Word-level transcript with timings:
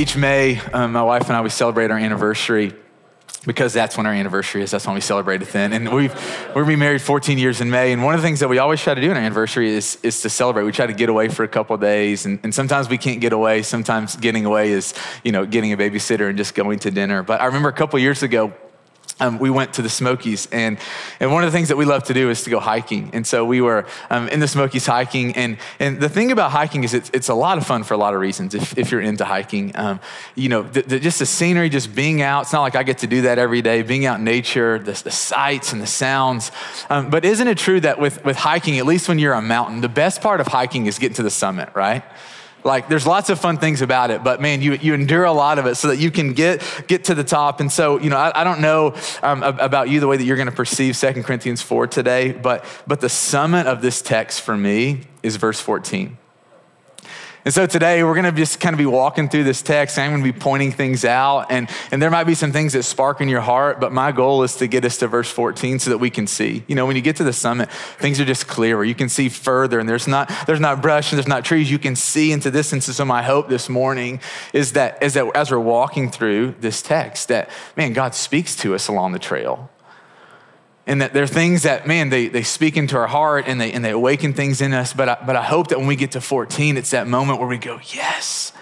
each 0.00 0.16
May, 0.16 0.58
um, 0.72 0.92
my 0.92 1.02
wife 1.02 1.26
and 1.26 1.36
I, 1.36 1.42
we 1.42 1.50
celebrate 1.50 1.90
our 1.90 1.98
anniversary 1.98 2.72
because 3.44 3.74
that's 3.74 3.98
when 3.98 4.06
our 4.06 4.14
anniversary 4.14 4.62
is. 4.62 4.70
That's 4.70 4.86
when 4.86 4.94
we 4.94 5.02
celebrate 5.02 5.42
it 5.42 5.48
then. 5.48 5.74
And 5.74 5.92
we've, 5.92 6.14
we're 6.54 6.64
be 6.64 6.74
married 6.74 7.02
14 7.02 7.36
years 7.36 7.60
in 7.60 7.68
May. 7.68 7.92
And 7.92 8.02
one 8.02 8.14
of 8.14 8.22
the 8.22 8.26
things 8.26 8.40
that 8.40 8.48
we 8.48 8.56
always 8.56 8.80
try 8.80 8.94
to 8.94 9.00
do 9.00 9.10
on 9.10 9.16
our 9.18 9.22
anniversary 9.22 9.68
is, 9.68 9.98
is 10.02 10.22
to 10.22 10.30
celebrate. 10.30 10.64
We 10.64 10.72
try 10.72 10.86
to 10.86 10.94
get 10.94 11.10
away 11.10 11.28
for 11.28 11.44
a 11.44 11.48
couple 11.48 11.76
days. 11.76 12.24
And, 12.24 12.40
and 12.42 12.54
sometimes 12.54 12.88
we 12.88 12.96
can't 12.96 13.20
get 13.20 13.34
away. 13.34 13.60
Sometimes 13.62 14.16
getting 14.16 14.46
away 14.46 14.70
is, 14.70 14.94
you 15.22 15.32
know, 15.32 15.44
getting 15.44 15.70
a 15.74 15.76
babysitter 15.76 16.30
and 16.30 16.38
just 16.38 16.54
going 16.54 16.78
to 16.78 16.90
dinner. 16.90 17.22
But 17.22 17.42
I 17.42 17.44
remember 17.44 17.68
a 17.68 17.74
couple 17.74 17.98
years 17.98 18.22
ago, 18.22 18.54
um, 19.20 19.38
we 19.38 19.50
went 19.50 19.74
to 19.74 19.82
the 19.82 19.88
Smokies, 19.88 20.48
and, 20.50 20.78
and 21.20 21.32
one 21.32 21.44
of 21.44 21.52
the 21.52 21.56
things 21.56 21.68
that 21.68 21.76
we 21.76 21.84
love 21.84 22.04
to 22.04 22.14
do 22.14 22.30
is 22.30 22.42
to 22.44 22.50
go 22.50 22.58
hiking. 22.58 23.10
And 23.12 23.26
so 23.26 23.44
we 23.44 23.60
were 23.60 23.86
um, 24.10 24.28
in 24.28 24.40
the 24.40 24.48
Smokies 24.48 24.86
hiking, 24.86 25.36
and, 25.36 25.58
and 25.78 26.00
the 26.00 26.08
thing 26.08 26.32
about 26.32 26.50
hiking 26.50 26.84
is 26.84 26.94
it's, 26.94 27.10
it's 27.12 27.28
a 27.28 27.34
lot 27.34 27.58
of 27.58 27.66
fun 27.66 27.84
for 27.84 27.94
a 27.94 27.98
lot 27.98 28.14
of 28.14 28.20
reasons 28.20 28.54
if, 28.54 28.76
if 28.78 28.90
you're 28.90 29.00
into 29.00 29.24
hiking. 29.24 29.72
Um, 29.76 30.00
you 30.34 30.48
know, 30.48 30.62
the, 30.62 30.82
the, 30.82 30.98
just 30.98 31.18
the 31.18 31.26
scenery, 31.26 31.68
just 31.68 31.94
being 31.94 32.22
out, 32.22 32.42
it's 32.42 32.52
not 32.52 32.62
like 32.62 32.76
I 32.76 32.82
get 32.82 32.98
to 32.98 33.06
do 33.06 33.22
that 33.22 33.38
every 33.38 33.62
day, 33.62 33.82
being 33.82 34.06
out 34.06 34.18
in 34.18 34.24
nature, 34.24 34.78
the, 34.78 34.92
the 34.92 35.10
sights 35.10 35.72
and 35.72 35.80
the 35.80 35.86
sounds. 35.86 36.50
Um, 36.88 37.10
but 37.10 37.24
isn't 37.24 37.46
it 37.46 37.58
true 37.58 37.80
that 37.80 37.98
with, 38.00 38.24
with 38.24 38.36
hiking, 38.36 38.78
at 38.78 38.86
least 38.86 39.08
when 39.08 39.18
you're 39.18 39.34
on 39.34 39.44
a 39.44 39.46
mountain, 39.46 39.80
the 39.80 39.88
best 39.88 40.20
part 40.20 40.40
of 40.40 40.46
hiking 40.46 40.86
is 40.86 40.98
getting 40.98 41.14
to 41.14 41.22
the 41.22 41.30
summit, 41.30 41.68
right? 41.74 42.02
Like 42.64 42.88
there's 42.88 43.06
lots 43.06 43.30
of 43.30 43.40
fun 43.40 43.58
things 43.58 43.82
about 43.82 44.10
it, 44.10 44.22
but 44.22 44.40
man, 44.40 44.62
you, 44.62 44.74
you 44.74 44.94
endure 44.94 45.24
a 45.24 45.32
lot 45.32 45.58
of 45.58 45.66
it 45.66 45.76
so 45.76 45.88
that 45.88 45.98
you 45.98 46.10
can 46.10 46.32
get, 46.32 46.62
get 46.86 47.04
to 47.04 47.14
the 47.14 47.24
top. 47.24 47.60
And 47.60 47.70
so, 47.70 47.98
you 47.98 48.10
know, 48.10 48.16
I, 48.16 48.40
I 48.40 48.44
don't 48.44 48.60
know 48.60 48.94
um, 49.22 49.42
about 49.42 49.88
you, 49.88 50.00
the 50.00 50.06
way 50.06 50.16
that 50.16 50.24
you're 50.24 50.36
going 50.36 50.46
to 50.46 50.54
perceive 50.54 50.96
Second 50.96 51.24
Corinthians 51.24 51.62
4 51.62 51.86
today, 51.86 52.32
but, 52.32 52.64
but 52.86 53.00
the 53.00 53.08
summit 53.08 53.66
of 53.66 53.82
this 53.82 54.02
text 54.02 54.42
for 54.42 54.56
me 54.56 55.02
is 55.22 55.36
verse 55.36 55.60
14. 55.60 56.16
And 57.42 57.54
so 57.54 57.64
today 57.64 58.04
we're 58.04 58.14
going 58.14 58.26
to 58.26 58.32
just 58.32 58.60
kind 58.60 58.74
of 58.74 58.78
be 58.78 58.84
walking 58.84 59.30
through 59.30 59.44
this 59.44 59.62
text. 59.62 59.98
I'm 59.98 60.10
going 60.10 60.22
to 60.22 60.32
be 60.32 60.38
pointing 60.38 60.72
things 60.72 61.06
out, 61.06 61.46
and, 61.50 61.70
and 61.90 62.02
there 62.02 62.10
might 62.10 62.24
be 62.24 62.34
some 62.34 62.52
things 62.52 62.74
that 62.74 62.82
spark 62.82 63.22
in 63.22 63.30
your 63.30 63.40
heart, 63.40 63.80
but 63.80 63.92
my 63.92 64.12
goal 64.12 64.42
is 64.42 64.56
to 64.56 64.66
get 64.66 64.84
us 64.84 64.98
to 64.98 65.08
verse 65.08 65.30
14 65.30 65.78
so 65.78 65.90
that 65.90 65.98
we 65.98 66.10
can 66.10 66.26
see. 66.26 66.64
You 66.66 66.74
know, 66.74 66.84
when 66.84 66.96
you 66.96 67.02
get 67.02 67.16
to 67.16 67.24
the 67.24 67.32
summit, 67.32 67.70
things 67.98 68.20
are 68.20 68.26
just 68.26 68.46
clearer. 68.46 68.84
You 68.84 68.94
can 68.94 69.08
see 69.08 69.30
further, 69.30 69.78
and 69.78 69.88
there's 69.88 70.06
not, 70.06 70.30
there's 70.46 70.60
not 70.60 70.82
brush 70.82 71.12
and 71.12 71.18
there's 71.18 71.28
not 71.28 71.46
trees. 71.46 71.70
You 71.70 71.78
can 71.78 71.96
see 71.96 72.30
into 72.30 72.50
this. 72.50 72.74
And 72.74 72.82
so 72.82 73.04
my 73.06 73.22
hope 73.22 73.48
this 73.48 73.70
morning 73.70 74.20
is 74.52 74.72
that, 74.74 75.02
is 75.02 75.14
that 75.14 75.34
as 75.34 75.50
we're 75.50 75.58
walking 75.60 76.10
through 76.10 76.56
this 76.60 76.82
text, 76.82 77.28
that, 77.28 77.48
man, 77.74 77.94
God 77.94 78.14
speaks 78.14 78.54
to 78.56 78.74
us 78.74 78.86
along 78.88 79.12
the 79.12 79.18
trail 79.18 79.70
and 80.86 81.00
that 81.02 81.12
there 81.12 81.22
are 81.22 81.28
things 81.28 81.62
that 81.62 81.86
man 81.86 82.08
they, 82.08 82.28
they 82.28 82.42
speak 82.42 82.76
into 82.76 82.96
our 82.96 83.06
heart 83.06 83.44
and 83.46 83.60
they, 83.60 83.72
and 83.72 83.84
they 83.84 83.90
awaken 83.90 84.32
things 84.32 84.60
in 84.60 84.72
us. 84.72 84.92
But 84.92 85.08
I, 85.08 85.18
but 85.24 85.36
I 85.36 85.42
hope 85.42 85.68
that 85.68 85.78
when 85.78 85.86
we 85.86 85.96
get 85.96 86.12
to 86.12 86.20
14 86.20 86.76
it's 86.76 86.90
that 86.90 87.06
moment 87.06 87.38
where 87.38 87.48
we 87.48 87.58
go 87.58 87.80
yes 87.92 88.52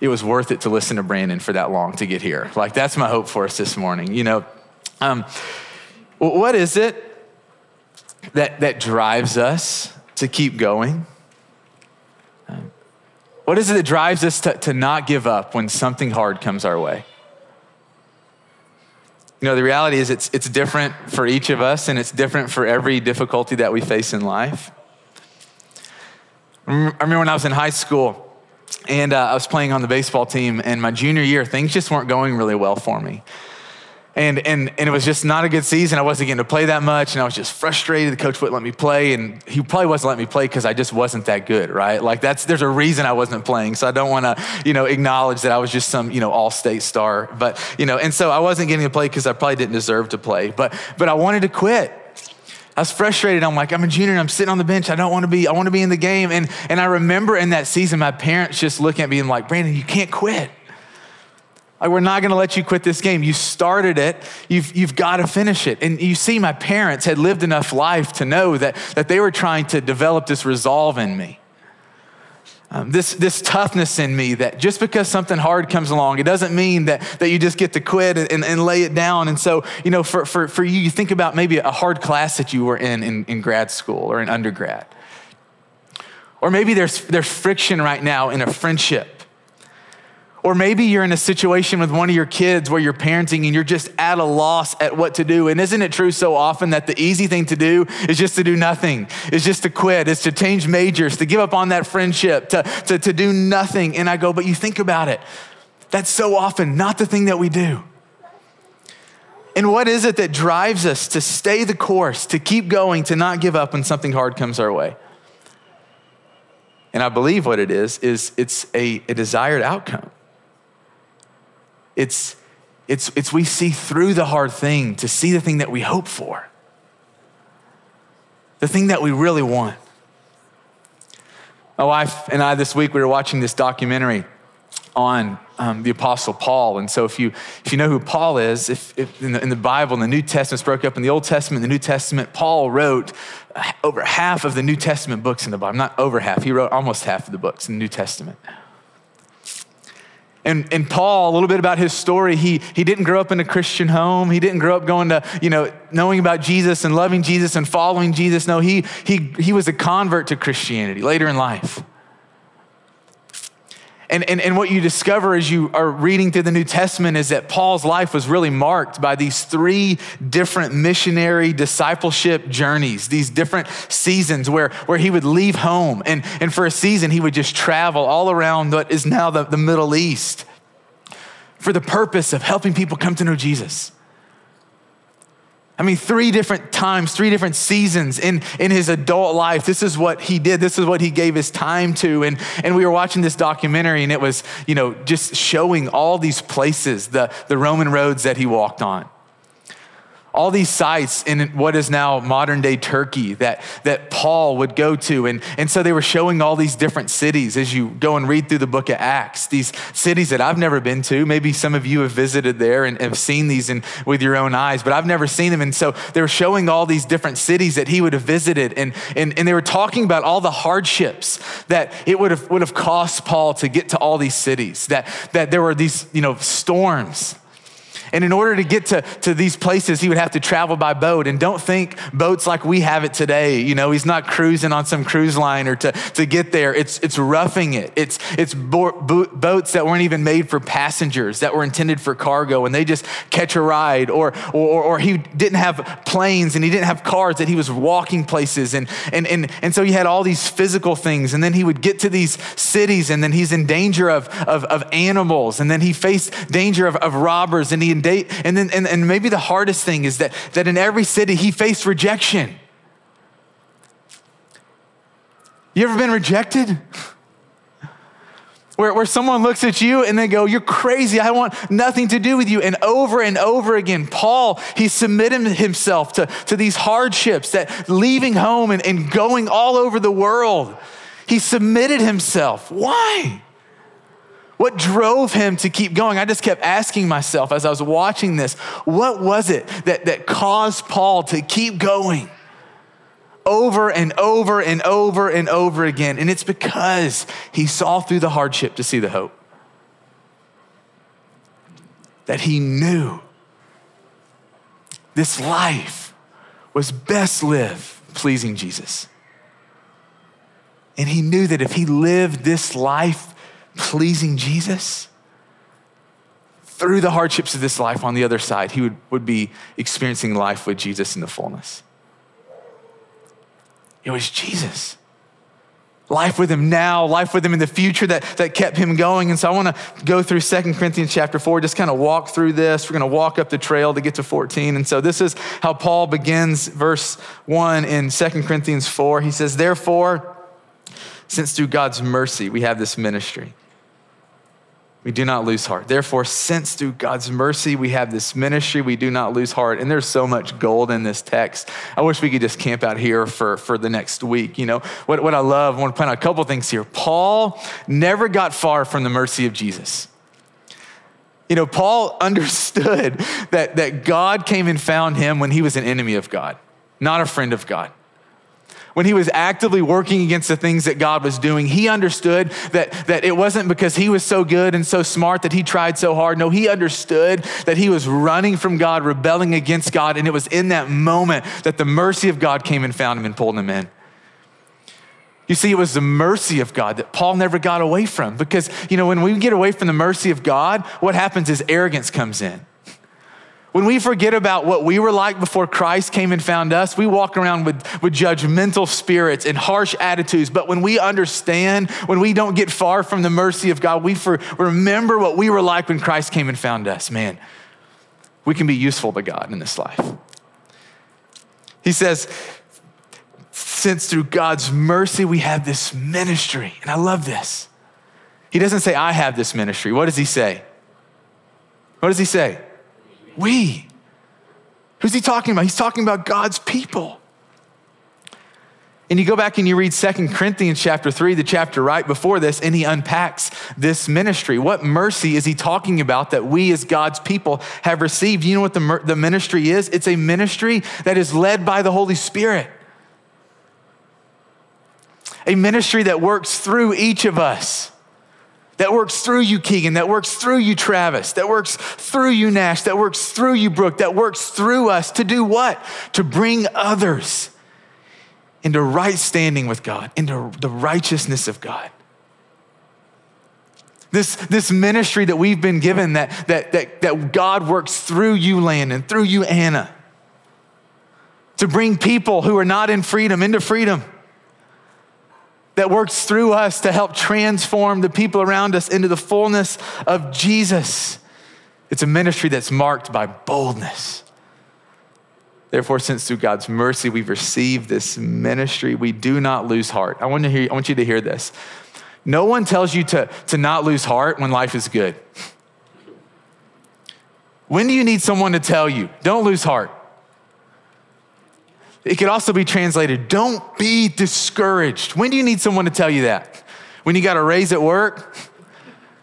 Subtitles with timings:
[0.00, 2.50] it was worth it to listen to brandon for that long to get here.
[2.56, 4.44] Like that's my hope for us this morning you know?
[5.00, 5.24] Um,
[6.18, 7.04] what is it
[8.32, 11.06] that, that drives us to keep going?
[12.48, 12.72] Um,
[13.44, 16.64] what is it that drives us to, to not give up when something hard comes
[16.64, 17.04] our way
[19.40, 22.50] you know, the reality is it's, it's different for each of us and it's different
[22.50, 24.70] for every difficulty that we face in life.
[26.66, 28.28] I remember when I was in high school
[28.88, 31.90] and uh, I was playing on the baseball team, and my junior year, things just
[31.90, 33.22] weren't going really well for me.
[34.18, 35.98] And, and, and it was just not a good season.
[35.98, 38.12] I wasn't getting to play that much, and I was just frustrated.
[38.12, 40.74] The coach wouldn't let me play, and he probably wasn't letting me play because I
[40.74, 42.02] just wasn't that good, right?
[42.02, 43.76] Like that's there's a reason I wasn't playing.
[43.76, 46.32] So I don't want to, you know, acknowledge that I was just some, you know,
[46.32, 47.30] all-state star.
[47.38, 50.08] But you know, and so I wasn't getting to play because I probably didn't deserve
[50.08, 50.50] to play.
[50.50, 51.92] But but I wanted to quit.
[52.76, 53.42] I was frustrated.
[53.42, 54.88] I'm like, I'm a junior and I'm sitting on the bench.
[54.88, 56.30] I don't want to be, I want to be in the game.
[56.30, 59.48] And, and I remember in that season, my parents just looking at me and like,
[59.48, 60.48] Brandon, you can't quit.
[61.80, 63.22] Like, we're not going to let you quit this game.
[63.22, 64.16] You started it.
[64.48, 65.80] You've, you've got to finish it.
[65.80, 69.30] And you see, my parents had lived enough life to know that, that they were
[69.30, 71.38] trying to develop this resolve in me.
[72.70, 76.54] Um, this, this toughness in me that just because something hard comes along, it doesn't
[76.54, 79.28] mean that, that you just get to quit and, and lay it down.
[79.28, 82.36] And so, you know, for, for, for you, you think about maybe a hard class
[82.36, 84.86] that you were in, in in grad school or in undergrad.
[86.42, 89.17] Or maybe there's, there's friction right now in a friendship
[90.42, 93.54] or maybe you're in a situation with one of your kids where you're parenting and
[93.54, 95.48] you're just at a loss at what to do.
[95.48, 98.44] And isn't it true so often that the easy thing to do is just to
[98.44, 101.86] do nothing, is just to quit, is to change majors, to give up on that
[101.86, 103.96] friendship, to, to, to do nothing.
[103.96, 105.20] And I go, but you think about it.
[105.90, 107.82] That's so often not the thing that we do.
[109.56, 113.16] And what is it that drives us to stay the course, to keep going, to
[113.16, 114.96] not give up when something hard comes our way?
[116.92, 120.10] And I believe what it is, is it's a, a desired outcome.
[121.98, 122.36] It's,
[122.86, 126.06] it's, it's we see through the hard thing to see the thing that we hope
[126.06, 126.48] for,
[128.60, 129.76] the thing that we really want.
[131.76, 134.24] My wife and I this week, we were watching this documentary
[134.94, 136.78] on um, the Apostle Paul.
[136.78, 137.32] And so, if you,
[137.64, 140.08] if you know who Paul is, if, if in, the, in, the, Bible, in the
[140.08, 143.12] New Testament, broke up in the Old Testament, the New Testament, Paul wrote
[143.82, 145.76] over half of the New Testament books in the Bible.
[145.76, 148.38] Not over half, he wrote almost half of the books in the New Testament.
[150.48, 153.38] And, and Paul, a little bit about his story, he, he didn't grow up in
[153.38, 154.30] a Christian home.
[154.30, 157.68] He didn't grow up going to, you know, knowing about Jesus and loving Jesus and
[157.68, 158.46] following Jesus.
[158.46, 161.82] No, he, he, he was a convert to Christianity later in life.
[164.10, 167.28] And, and, and what you discover as you are reading through the New Testament is
[167.28, 173.68] that Paul's life was really marked by these three different missionary discipleship journeys, these different
[173.88, 176.02] seasons where, where he would leave home.
[176.06, 179.44] And, and for a season, he would just travel all around what is now the,
[179.44, 180.46] the Middle East
[181.58, 183.92] for the purpose of helping people come to know Jesus.
[185.78, 189.64] I mean, three different times, three different seasons in, in his adult life.
[189.64, 190.60] This is what he did.
[190.60, 192.24] This is what he gave his time to.
[192.24, 196.18] And, and we were watching this documentary, and it was, you know, just showing all
[196.18, 199.08] these places, the, the Roman roads that he walked on
[200.38, 204.94] all these sites in what is now modern day Turkey that, that Paul would go
[204.94, 205.26] to.
[205.26, 208.48] And, and so they were showing all these different cities as you go and read
[208.48, 211.26] through the book of Acts, these cities that I've never been to.
[211.26, 214.54] Maybe some of you have visited there and have seen these in, with your own
[214.54, 215.60] eyes, but I've never seen them.
[215.60, 218.74] And so they were showing all these different cities that he would have visited.
[218.74, 222.60] And, and, and they were talking about all the hardships that it would have, would
[222.60, 226.22] have cost Paul to get to all these cities, that, that there were these, you
[226.22, 227.34] know, storms
[228.12, 230.94] and in order to get to, to these places, he would have to travel by
[230.94, 231.26] boat.
[231.26, 233.60] And don't think boats like we have it today.
[233.60, 236.74] You know, he's not cruising on some cruise liner to, to get there.
[236.74, 237.92] It's, it's roughing it.
[237.96, 242.14] It's, it's bo- bo- boats that weren't even made for passengers, that were intended for
[242.14, 244.10] cargo, and they just catch a ride.
[244.10, 247.70] Or, or, or he didn't have planes and he didn't have cars, that he was
[247.70, 248.74] walking places.
[248.74, 251.34] And, and, and, and so he had all these physical things.
[251.34, 254.64] And then he would get to these cities, and then he's in danger of, of,
[254.64, 255.60] of animals.
[255.60, 258.86] And then he faced danger of, of robbers, and he and, they, and then and,
[258.86, 262.54] and maybe the hardest thing is that, that in every city he faced rejection.
[265.74, 266.78] You ever been rejected?
[268.76, 271.18] Where, where someone looks at you and they go, You're crazy.
[271.18, 272.60] I want nothing to do with you.
[272.62, 278.34] And over and over again, Paul, he submitted himself to, to these hardships, that leaving
[278.34, 280.76] home and, and going all over the world.
[281.26, 282.70] He submitted himself.
[282.70, 283.42] Why?
[284.58, 286.18] What drove him to keep going?
[286.18, 290.26] I just kept asking myself as I was watching this, what was it that, that
[290.26, 292.28] caused Paul to keep going?
[293.46, 296.18] Over and over and over and over again.
[296.18, 299.32] And it's because he saw through the hardship to see the hope.
[302.26, 303.20] That he knew
[305.14, 306.12] this life
[306.74, 307.84] was best lived
[308.14, 309.06] pleasing Jesus.
[310.98, 313.34] And he knew that if he lived this life
[313.78, 315.08] pleasing Jesus,
[316.78, 320.34] through the hardships of this life on the other side, he would, would be experiencing
[320.34, 321.82] life with Jesus in the fullness.
[324.04, 324.96] It was Jesus.
[326.08, 329.30] Life with him now, life with him in the future that, that kept him going.
[329.30, 332.28] And so I want to go through Second Corinthians chapter 4, just kind of walk
[332.28, 332.88] through this.
[332.88, 334.76] We're going to walk up the trail to get to 14.
[334.76, 337.16] And so this is how Paul begins verse
[337.46, 339.20] 1 in Second Corinthians 4.
[339.20, 340.36] He says, Therefore,
[341.26, 343.52] since through God's mercy we have this ministry,
[345.08, 345.88] we do not lose heart.
[345.88, 349.80] Therefore, since through God's mercy we have this ministry, we do not lose heart.
[349.80, 351.70] And there's so much gold in this text.
[351.96, 354.58] I wish we could just camp out here for, for the next week.
[354.58, 356.84] You know, what, what I love, I want to point out a couple things here.
[356.84, 360.08] Paul never got far from the mercy of Jesus.
[361.48, 363.14] You know, Paul understood
[363.50, 366.58] that, that God came and found him when he was an enemy of God,
[367.00, 367.90] not a friend of God
[368.98, 372.90] when he was actively working against the things that God was doing, he understood that,
[373.06, 376.16] that it wasn't because he was so good and so smart that he tried so
[376.16, 376.36] hard.
[376.36, 380.16] No, he understood that he was running from God, rebelling against God.
[380.16, 383.24] And it was in that moment that the mercy of God came and found him
[383.24, 383.88] and pulled him in.
[385.46, 388.36] You see, it was the mercy of God that Paul never got away from.
[388.36, 391.62] Because, you know, when we get away from the mercy of God, what happens is
[391.68, 392.66] arrogance comes in.
[393.72, 397.06] When we forget about what we were like before Christ came and found us, we
[397.06, 400.48] walk around with, with judgmental spirits and harsh attitudes.
[400.48, 404.14] But when we understand, when we don't get far from the mercy of God, we
[404.14, 407.10] for, remember what we were like when Christ came and found us.
[407.10, 407.38] Man,
[408.46, 410.00] we can be useful to God in this life.
[411.84, 412.26] He says,
[413.50, 416.74] since through God's mercy we have this ministry.
[416.80, 417.68] And I love this.
[418.50, 419.92] He doesn't say, I have this ministry.
[419.92, 420.62] What does he say?
[422.00, 422.64] What does he say?
[423.38, 423.86] We.
[425.00, 425.62] Who's he talking about?
[425.62, 427.20] He's talking about God's people.
[429.10, 432.40] And you go back and you read Second Corinthians chapter 3, the chapter right before
[432.40, 434.58] this, and he unpacks this ministry.
[434.58, 438.44] What mercy is he talking about that we as God's people have received?
[438.44, 439.88] You know what the, the ministry is?
[439.88, 442.68] It's a ministry that is led by the Holy Spirit.
[445.46, 447.90] A ministry that works through each of us
[448.78, 452.82] that works through you, Keegan, that works through you, Travis, that works through you, Nash,
[452.82, 455.84] that works through you, Brooke, that works through us to do what?
[456.14, 457.50] To bring others
[458.62, 461.90] into right standing with God, into the righteousness of God.
[464.10, 468.60] This, this ministry that we've been given, that, that, that, that God works through you,
[468.60, 469.92] Landon, through you, Anna,
[471.58, 474.04] to bring people who are not in freedom into freedom
[475.78, 480.32] that works through us to help transform the people around us into the fullness of
[480.32, 481.20] Jesus.
[481.88, 484.24] It's a ministry that's marked by boldness.
[485.70, 490.16] Therefore, since through God's mercy we've received this ministry, we do not lose heart.
[490.20, 491.52] I want, to hear, I want you to hear this.
[492.24, 495.14] No one tells you to, to not lose heart when life is good.
[497.68, 499.92] When do you need someone to tell you, don't lose heart?
[502.04, 505.16] It could also be translated, don't be discouraged.
[505.16, 506.64] When do you need someone to tell you that?
[507.02, 508.36] When you got a raise at work?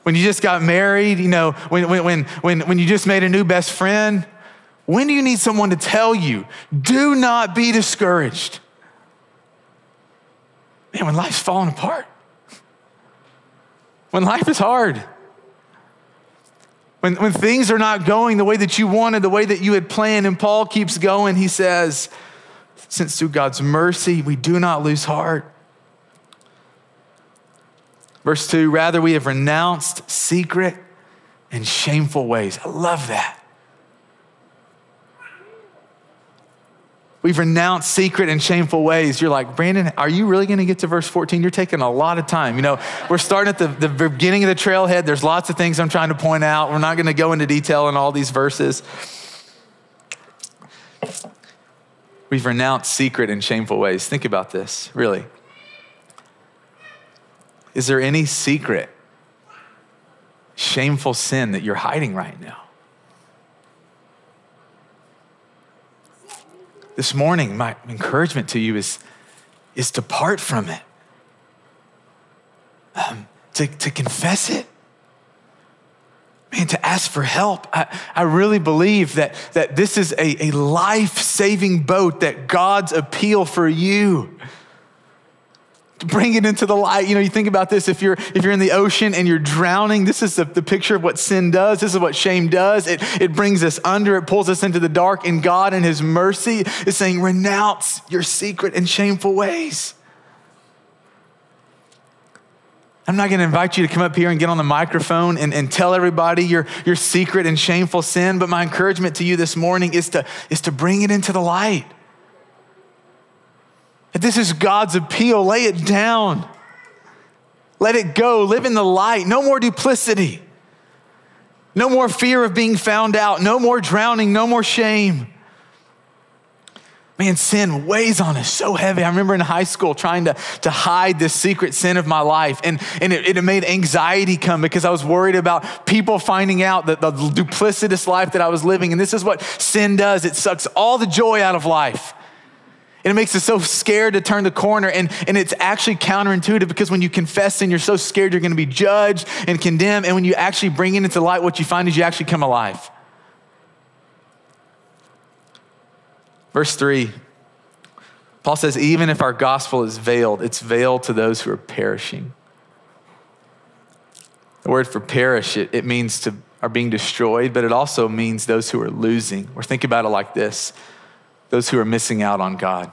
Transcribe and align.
When 0.04 0.16
you 0.16 0.24
just 0.24 0.42
got 0.42 0.62
married? 0.62 1.20
You 1.20 1.28
know, 1.28 1.52
when, 1.70 1.90
when, 1.90 2.26
when, 2.26 2.60
when 2.62 2.80
you 2.80 2.86
just 2.86 3.08
made 3.08 3.24
a 3.24 3.30
new 3.30 3.44
best 3.44 3.72
friend? 3.72 4.26
When 4.86 5.08
do 5.08 5.14
you 5.14 5.24
need 5.24 5.40
someone 5.40 5.72
to 5.72 5.76
tell 5.76 6.14
you, 6.14 6.46
do 6.80 7.16
not 7.16 7.56
be 7.56 7.72
discouraged? 7.72 8.60
Man, 10.94 11.08
when 11.08 11.16
life's 11.16 11.40
falling 11.40 11.70
apart, 11.70 12.06
when 14.12 14.24
life 14.24 14.48
is 14.48 14.58
hard, 14.58 15.04
when, 17.00 17.16
when 17.16 17.34
things 17.34 17.70
are 17.70 17.78
not 17.78 18.06
going 18.06 18.38
the 18.38 18.46
way 18.46 18.58
that 18.58 18.80
you 18.80 18.88
wanted, 18.88 19.22
the 19.22 19.30
way 19.30 19.46
that 19.46 19.62
you 19.62 19.74
had 19.74 19.90
planned, 19.90 20.26
and 20.26 20.40
Paul 20.40 20.66
keeps 20.66 20.98
going, 20.98 21.36
he 21.36 21.48
says, 21.48 22.10
since 22.88 23.18
through 23.18 23.30
God's 23.30 23.62
mercy 23.62 24.22
we 24.22 24.36
do 24.36 24.60
not 24.60 24.84
lose 24.84 25.06
heart. 25.06 25.52
Verse 28.24 28.48
2 28.48 28.72
Rather, 28.72 29.02
we 29.02 29.14
have 29.14 29.26
renounced 29.26 30.10
secret 30.10 30.76
and 31.52 31.66
shameful 31.66 32.28
ways. 32.28 32.60
I 32.64 32.70
love 32.70 33.08
that. 33.08 33.40
We've 37.26 37.40
renounced 37.40 37.90
secret 37.90 38.30
and 38.30 38.40
shameful 38.40 38.84
ways. 38.84 39.20
You're 39.20 39.32
like, 39.32 39.56
Brandon, 39.56 39.92
are 39.98 40.08
you 40.08 40.28
really 40.28 40.46
going 40.46 40.60
to 40.60 40.66
get 40.66 40.80
to 40.80 40.88
verse 40.88 41.08
14? 41.08 41.42
You're 41.42 41.50
taking 41.50 41.82
a 41.82 41.90
lot 41.90 42.20
of 42.20 42.28
time. 42.28 42.56
You 42.56 42.62
know, 42.62 42.80
we're 43.10 43.18
starting 43.18 43.50
at 43.50 43.58
the, 43.58 43.66
the 43.66 44.10
beginning 44.10 44.44
of 44.44 44.48
the 44.48 44.54
trailhead. 44.54 45.08
There's 45.08 45.24
lots 45.24 45.50
of 45.50 45.58
things 45.58 45.80
I'm 45.80 45.90
trying 45.90 46.10
to 46.10 46.16
point 46.16 46.44
out. 46.44 46.70
We're 46.70 46.78
not 46.78 46.98
going 46.98 47.08
to 47.08 47.16
go 47.16 47.34
into 47.34 47.48
detail 47.48 47.90
in 47.90 47.98
all 47.98 48.12
these 48.12 48.30
verses. 48.30 48.84
We've 52.30 52.46
renounced 52.46 52.92
secret 52.92 53.30
and 53.30 53.44
shameful 53.44 53.78
ways. 53.78 54.08
Think 54.08 54.26
about 54.26 54.52
this, 54.52 54.90
really. 54.94 55.26
Is 57.74 57.88
there 57.88 58.02
any 58.02 58.26
secret, 58.26 58.90
shameful 60.56 61.14
sin 61.14 61.52
that 61.52 61.62
you're 61.62 61.76
hiding 61.76 62.16
right 62.16 62.40
now? 62.40 62.64
This 66.96 67.14
morning, 67.14 67.58
my 67.58 67.76
encouragement 67.90 68.48
to 68.50 68.60
you 68.60 68.78
is, 68.78 69.00
is 69.76 69.92
to 69.92 70.02
part 70.02 70.40
from 70.40 70.70
it, 70.70 70.82
um, 72.96 73.28
to, 73.56 73.68
to 73.68 73.92
confess 73.92 74.50
it. 74.50 74.66
Man, 76.56 76.68
to 76.68 76.86
ask 76.86 77.12
for 77.12 77.24
help. 77.24 77.68
I, 77.74 77.88
I 78.16 78.22
really 78.22 78.60
believe 78.60 79.16
that, 79.16 79.36
that 79.54 79.76
this 79.76 79.98
is 79.98 80.14
a, 80.14 80.46
a 80.46 80.52
life 80.52 81.18
saving 81.18 81.84
boat, 81.84 82.22
that 82.22 82.48
God's 82.48 82.94
appeal 82.94 83.44
for 83.44 83.68
you 83.68 84.40
To 86.00 86.06
bring 86.06 86.34
it 86.34 86.46
into 86.46 86.66
the 86.66 86.76
light. 86.76 87.08
You 87.08 87.16
know, 87.16 87.22
you 87.22 87.30
think 87.30 87.48
about 87.48 87.70
this 87.70 87.88
if 87.88 88.02
you're 88.02 88.18
if 88.34 88.44
you're 88.44 88.52
in 88.52 88.60
the 88.60 88.72
ocean 88.72 89.14
and 89.14 89.28
you're 89.28 89.40
drowning, 89.40 90.06
this 90.06 90.22
is 90.22 90.36
the, 90.36 90.44
the 90.44 90.62
picture 90.62 90.96
of 90.96 91.04
what 91.04 91.18
sin 91.18 91.52
does. 91.52 91.80
This 91.80 91.94
is 91.94 92.00
what 92.00 92.16
shame 92.16 92.50
does. 92.50 92.86
It, 92.88 93.02
it 93.22 93.34
brings 93.34 93.64
us 93.64 93.80
under, 93.84 94.18
it 94.18 94.24
pulls 94.24 94.50
us 94.50 94.62
into 94.62 94.80
the 94.80 94.90
dark, 94.90 95.26
and 95.26 95.42
God 95.42 95.74
in 95.74 95.84
his 95.84 96.02
mercy 96.02 96.66
is 96.86 96.96
saying, 96.98 97.22
renounce 97.22 98.02
your 98.10 98.24
secret 98.24 98.76
and 98.76 98.88
shameful 98.88 99.34
ways. 99.34 99.95
I'm 103.08 103.16
not 103.16 103.30
going 103.30 103.40
to 103.40 103.46
invite 103.46 103.78
you 103.78 103.88
to 103.88 103.94
come 103.94 104.02
up 104.02 104.16
here 104.16 104.32
and 104.32 104.40
get 104.40 104.50
on 104.50 104.58
the 104.58 104.64
microphone 104.64 105.38
and, 105.38 105.54
and 105.54 105.72
tell 105.72 105.94
everybody 105.94 106.44
your, 106.44 106.66
your 106.86 106.96
secret 106.96 107.46
and 107.46 107.58
shameful 107.58 108.02
sin, 108.02 108.40
but 108.40 108.50
my 108.50 108.64
encouragement 108.64 109.18
to 109.18 109.24
you 109.24 109.36
this 109.38 109.56
morning 109.56 109.94
is 109.94 110.10
to, 110.10 110.26
is 110.50 110.62
to 110.62 110.72
bring 110.72 111.04
it 111.04 111.12
into 111.12 111.32
the 111.32 111.42
light. 111.42 111.86
This 114.14 114.38
is 114.38 114.54
God's 114.54 114.96
appeal, 114.96 115.46
lay 115.46 115.66
it 115.66 115.86
down. 115.86 116.48
Let 117.80 117.96
it 117.96 118.16
go. 118.16 118.44
Live 118.46 118.66
in 118.66 118.74
the 118.74 118.84
light. 118.84 119.28
No 119.28 119.42
more 119.42 119.60
duplicity. 119.60 120.42
No 121.74 121.90
more 121.90 122.08
fear 122.08 122.44
of 122.44 122.54
being 122.54 122.78
found 122.78 123.16
out. 123.16 123.42
No 123.42 123.60
more 123.60 123.82
drowning. 123.82 124.32
No 124.32 124.48
more 124.48 124.64
shame. 124.64 125.28
Man, 127.18 127.38
sin 127.38 127.86
weighs 127.86 128.20
on 128.20 128.36
us 128.36 128.52
so 128.52 128.74
heavy. 128.74 129.02
I 129.02 129.08
remember 129.08 129.34
in 129.34 129.40
high 129.40 129.64
school 129.64 129.96
trying 129.96 130.26
to, 130.26 130.36
to 130.62 130.70
hide 130.70 131.18
this 131.18 131.34
secret 131.34 131.74
sin 131.74 131.96
of 131.96 132.06
my 132.06 132.20
life, 132.20 132.60
and, 132.62 132.82
and 133.02 133.14
it, 133.14 133.38
it 133.38 133.42
made 133.42 133.64
anxiety 133.64 134.36
come 134.36 134.62
because 134.62 134.84
I 134.84 134.90
was 134.90 135.06
worried 135.06 135.36
about 135.36 135.86
people 135.86 136.20
finding 136.20 136.62
out 136.62 136.88
that 136.88 137.00
the 137.00 137.12
duplicitous 137.12 138.06
life 138.06 138.34
that 138.34 138.42
I 138.42 138.50
was 138.50 138.66
living. 138.66 138.92
And 138.92 139.00
this 139.00 139.14
is 139.14 139.24
what 139.24 139.42
sin 139.42 139.96
does 139.96 140.26
it 140.26 140.36
sucks 140.36 140.66
all 140.68 140.98
the 140.98 141.08
joy 141.08 141.42
out 141.42 141.56
of 141.56 141.66
life. 141.66 142.14
And 143.06 143.12
it 143.12 143.14
makes 143.14 143.36
us 143.36 143.44
so 143.44 143.60
scared 143.60 144.16
to 144.16 144.22
turn 144.22 144.44
the 144.44 144.52
corner. 144.52 144.90
And, 144.90 145.10
and 145.28 145.38
it's 145.38 145.54
actually 145.60 145.98
counterintuitive 145.98 146.68
because 146.68 146.90
when 146.90 147.04
you 147.04 147.10
confess 147.10 147.58
sin, 147.58 147.70
you're 147.70 147.78
so 147.78 147.98
scared 147.98 148.34
you're 148.34 148.42
going 148.42 148.52
to 148.52 148.58
be 148.58 148.66
judged 148.66 149.28
and 149.48 149.62
condemned. 149.62 150.08
And 150.08 150.16
when 150.16 150.26
you 150.26 150.34
actually 150.34 150.70
bring 150.70 150.96
it 150.96 151.04
into 151.04 151.22
light, 151.22 151.44
what 151.44 151.60
you 151.60 151.66
find 151.66 151.88
is 151.88 151.96
you 151.96 152.04
actually 152.04 152.26
come 152.26 152.42
alive. 152.42 152.90
Verse 156.56 156.78
3, 156.78 157.12
Paul 158.44 158.56
says, 158.56 158.78
even 158.78 159.10
if 159.10 159.22
our 159.22 159.34
gospel 159.34 159.84
is 159.84 159.98
veiled, 159.98 160.42
it's 160.42 160.62
veiled 160.62 161.04
to 161.04 161.12
those 161.12 161.42
who 161.42 161.52
are 161.52 161.58
perishing. 161.58 162.32
The 164.62 164.70
word 164.70 164.88
for 164.88 165.02
perish, 165.02 165.58
it, 165.58 165.72
it 165.74 165.84
means 165.84 166.22
to 166.22 166.34
are 166.62 166.70
being 166.70 166.90
destroyed, 166.90 167.52
but 167.52 167.66
it 167.66 167.74
also 167.74 168.08
means 168.08 168.46
those 168.46 168.70
who 168.70 168.82
are 168.82 168.90
losing. 168.90 169.50
Or 169.54 169.64
think 169.64 169.84
about 169.84 170.06
it 170.06 170.08
like 170.08 170.34
this 170.34 170.72
those 171.50 171.68
who 171.68 171.78
are 171.78 171.86
missing 171.86 172.22
out 172.22 172.40
on 172.40 172.56
God. 172.56 172.90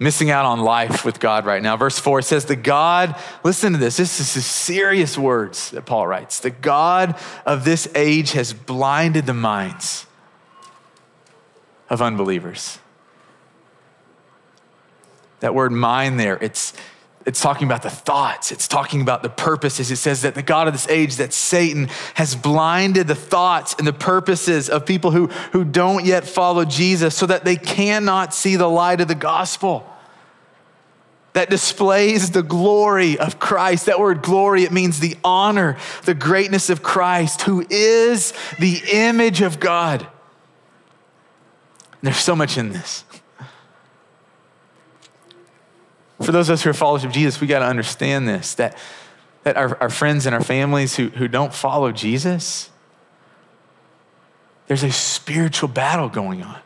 Missing 0.00 0.32
out 0.32 0.46
on 0.46 0.62
life 0.62 1.04
with 1.04 1.20
God 1.20 1.46
right 1.46 1.62
now. 1.62 1.76
Verse 1.76 2.00
4 2.00 2.22
says, 2.22 2.46
The 2.46 2.56
God, 2.56 3.14
listen 3.44 3.72
to 3.72 3.78
this, 3.78 3.98
this 3.98 4.18
is 4.18 4.44
serious 4.44 5.16
words 5.16 5.70
that 5.70 5.86
Paul 5.86 6.08
writes. 6.08 6.40
The 6.40 6.50
God 6.50 7.16
of 7.46 7.64
this 7.64 7.86
age 7.94 8.32
has 8.32 8.52
blinded 8.52 9.26
the 9.26 9.32
minds 9.32 10.06
of 11.90 12.00
unbelievers. 12.00 12.78
That 15.40 15.54
word 15.54 15.72
mind 15.72 16.18
there, 16.18 16.38
it's 16.40 16.72
it's 17.26 17.42
talking 17.42 17.68
about 17.68 17.82
the 17.82 17.90
thoughts, 17.90 18.50
it's 18.50 18.66
talking 18.66 19.02
about 19.02 19.22
the 19.22 19.28
purposes. 19.28 19.90
It 19.90 19.96
says 19.96 20.22
that 20.22 20.34
the 20.34 20.42
God 20.42 20.66
of 20.68 20.72
this 20.72 20.88
age, 20.88 21.16
that 21.16 21.34
Satan 21.34 21.88
has 22.14 22.34
blinded 22.34 23.08
the 23.08 23.14
thoughts 23.14 23.74
and 23.78 23.86
the 23.86 23.92
purposes 23.92 24.70
of 24.70 24.86
people 24.86 25.10
who, 25.10 25.26
who 25.52 25.62
don't 25.62 26.06
yet 26.06 26.24
follow 26.24 26.64
Jesus 26.64 27.14
so 27.14 27.26
that 27.26 27.44
they 27.44 27.56
cannot 27.56 28.32
see 28.32 28.56
the 28.56 28.68
light 28.68 29.02
of 29.02 29.08
the 29.08 29.14
gospel 29.14 29.86
that 31.32 31.50
displays 31.50 32.30
the 32.30 32.42
glory 32.42 33.18
of 33.18 33.38
Christ. 33.38 33.86
That 33.86 34.00
word 34.00 34.22
glory, 34.22 34.64
it 34.64 34.72
means 34.72 34.98
the 34.98 35.16
honor, 35.22 35.76
the 36.04 36.14
greatness 36.14 36.70
of 36.70 36.82
Christ, 36.82 37.42
who 37.42 37.64
is 37.68 38.32
the 38.58 38.82
image 38.92 39.42
of 39.42 39.60
God. 39.60 40.06
There's 42.02 42.16
so 42.16 42.34
much 42.34 42.56
in 42.56 42.70
this. 42.70 43.04
For 46.22 46.32
those 46.32 46.48
of 46.48 46.54
us 46.54 46.62
who 46.62 46.70
are 46.70 46.74
followers 46.74 47.04
of 47.04 47.12
Jesus, 47.12 47.40
we 47.40 47.46
got 47.46 47.60
to 47.60 47.66
understand 47.66 48.28
this 48.28 48.54
that, 48.54 48.76
that 49.44 49.56
our, 49.56 49.76
our 49.82 49.90
friends 49.90 50.26
and 50.26 50.34
our 50.34 50.42
families 50.42 50.96
who, 50.96 51.08
who 51.08 51.28
don't 51.28 51.52
follow 51.52 51.92
Jesus, 51.92 52.70
there's 54.66 54.82
a 54.82 54.92
spiritual 54.92 55.68
battle 55.68 56.08
going 56.08 56.42
on. 56.42 56.60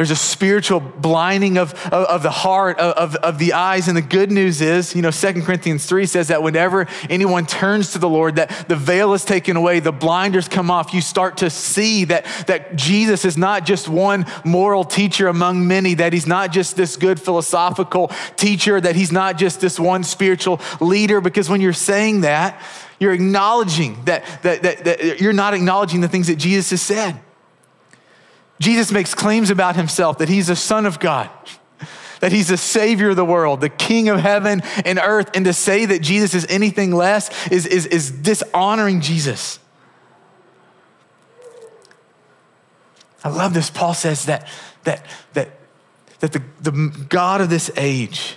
There's 0.00 0.10
a 0.10 0.16
spiritual 0.16 0.80
blinding 0.80 1.58
of, 1.58 1.74
of, 1.92 2.06
of 2.06 2.22
the 2.22 2.30
heart, 2.30 2.78
of, 2.78 3.16
of, 3.16 3.38
the 3.38 3.52
eyes. 3.52 3.86
And 3.86 3.94
the 3.94 4.00
good 4.00 4.32
news 4.32 4.62
is, 4.62 4.96
you 4.96 5.02
know, 5.02 5.10
2 5.10 5.42
Corinthians 5.42 5.84
3 5.84 6.06
says 6.06 6.28
that 6.28 6.42
whenever 6.42 6.86
anyone 7.10 7.44
turns 7.44 7.92
to 7.92 7.98
the 7.98 8.08
Lord, 8.08 8.36
that 8.36 8.66
the 8.66 8.76
veil 8.76 9.12
is 9.12 9.26
taken 9.26 9.58
away, 9.58 9.78
the 9.78 9.92
blinders 9.92 10.48
come 10.48 10.70
off. 10.70 10.94
You 10.94 11.02
start 11.02 11.36
to 11.36 11.50
see 11.50 12.06
that, 12.06 12.24
that 12.46 12.76
Jesus 12.76 13.26
is 13.26 13.36
not 13.36 13.66
just 13.66 13.90
one 13.90 14.24
moral 14.42 14.84
teacher 14.84 15.28
among 15.28 15.68
many, 15.68 15.92
that 15.92 16.14
he's 16.14 16.26
not 16.26 16.50
just 16.50 16.76
this 16.76 16.96
good 16.96 17.20
philosophical 17.20 18.10
teacher, 18.36 18.80
that 18.80 18.96
he's 18.96 19.12
not 19.12 19.36
just 19.36 19.60
this 19.60 19.78
one 19.78 20.02
spiritual 20.02 20.62
leader. 20.80 21.20
Because 21.20 21.50
when 21.50 21.60
you're 21.60 21.74
saying 21.74 22.22
that, 22.22 22.58
you're 22.98 23.12
acknowledging 23.12 24.02
that, 24.06 24.24
that, 24.44 24.62
that, 24.62 24.84
that 24.84 25.20
you're 25.20 25.34
not 25.34 25.52
acknowledging 25.52 26.00
the 26.00 26.08
things 26.08 26.28
that 26.28 26.36
Jesus 26.36 26.70
has 26.70 26.80
said. 26.80 27.20
Jesus 28.60 28.92
makes 28.92 29.14
claims 29.14 29.50
about 29.50 29.74
himself 29.74 30.18
that 30.18 30.28
he's 30.28 30.50
a 30.50 30.54
son 30.54 30.84
of 30.84 31.00
God, 31.00 31.30
that 32.20 32.30
he's 32.30 32.48
the 32.48 32.58
savior 32.58 33.10
of 33.10 33.16
the 33.16 33.24
world, 33.24 33.62
the 33.62 33.70
king 33.70 34.10
of 34.10 34.20
heaven 34.20 34.60
and 34.84 35.00
earth. 35.02 35.30
And 35.34 35.46
to 35.46 35.54
say 35.54 35.86
that 35.86 36.02
Jesus 36.02 36.34
is 36.34 36.46
anything 36.48 36.92
less 36.92 37.48
is, 37.48 37.66
is, 37.66 37.86
is 37.86 38.10
dishonoring 38.10 39.00
Jesus. 39.00 39.58
I 43.24 43.30
love 43.30 43.54
this. 43.54 43.70
Paul 43.70 43.94
says 43.94 44.26
that, 44.26 44.46
that, 44.84 45.06
that, 45.32 45.50
that 46.20 46.32
the, 46.32 46.42
the 46.60 47.06
God 47.08 47.40
of 47.40 47.48
this 47.48 47.70
age 47.76 48.36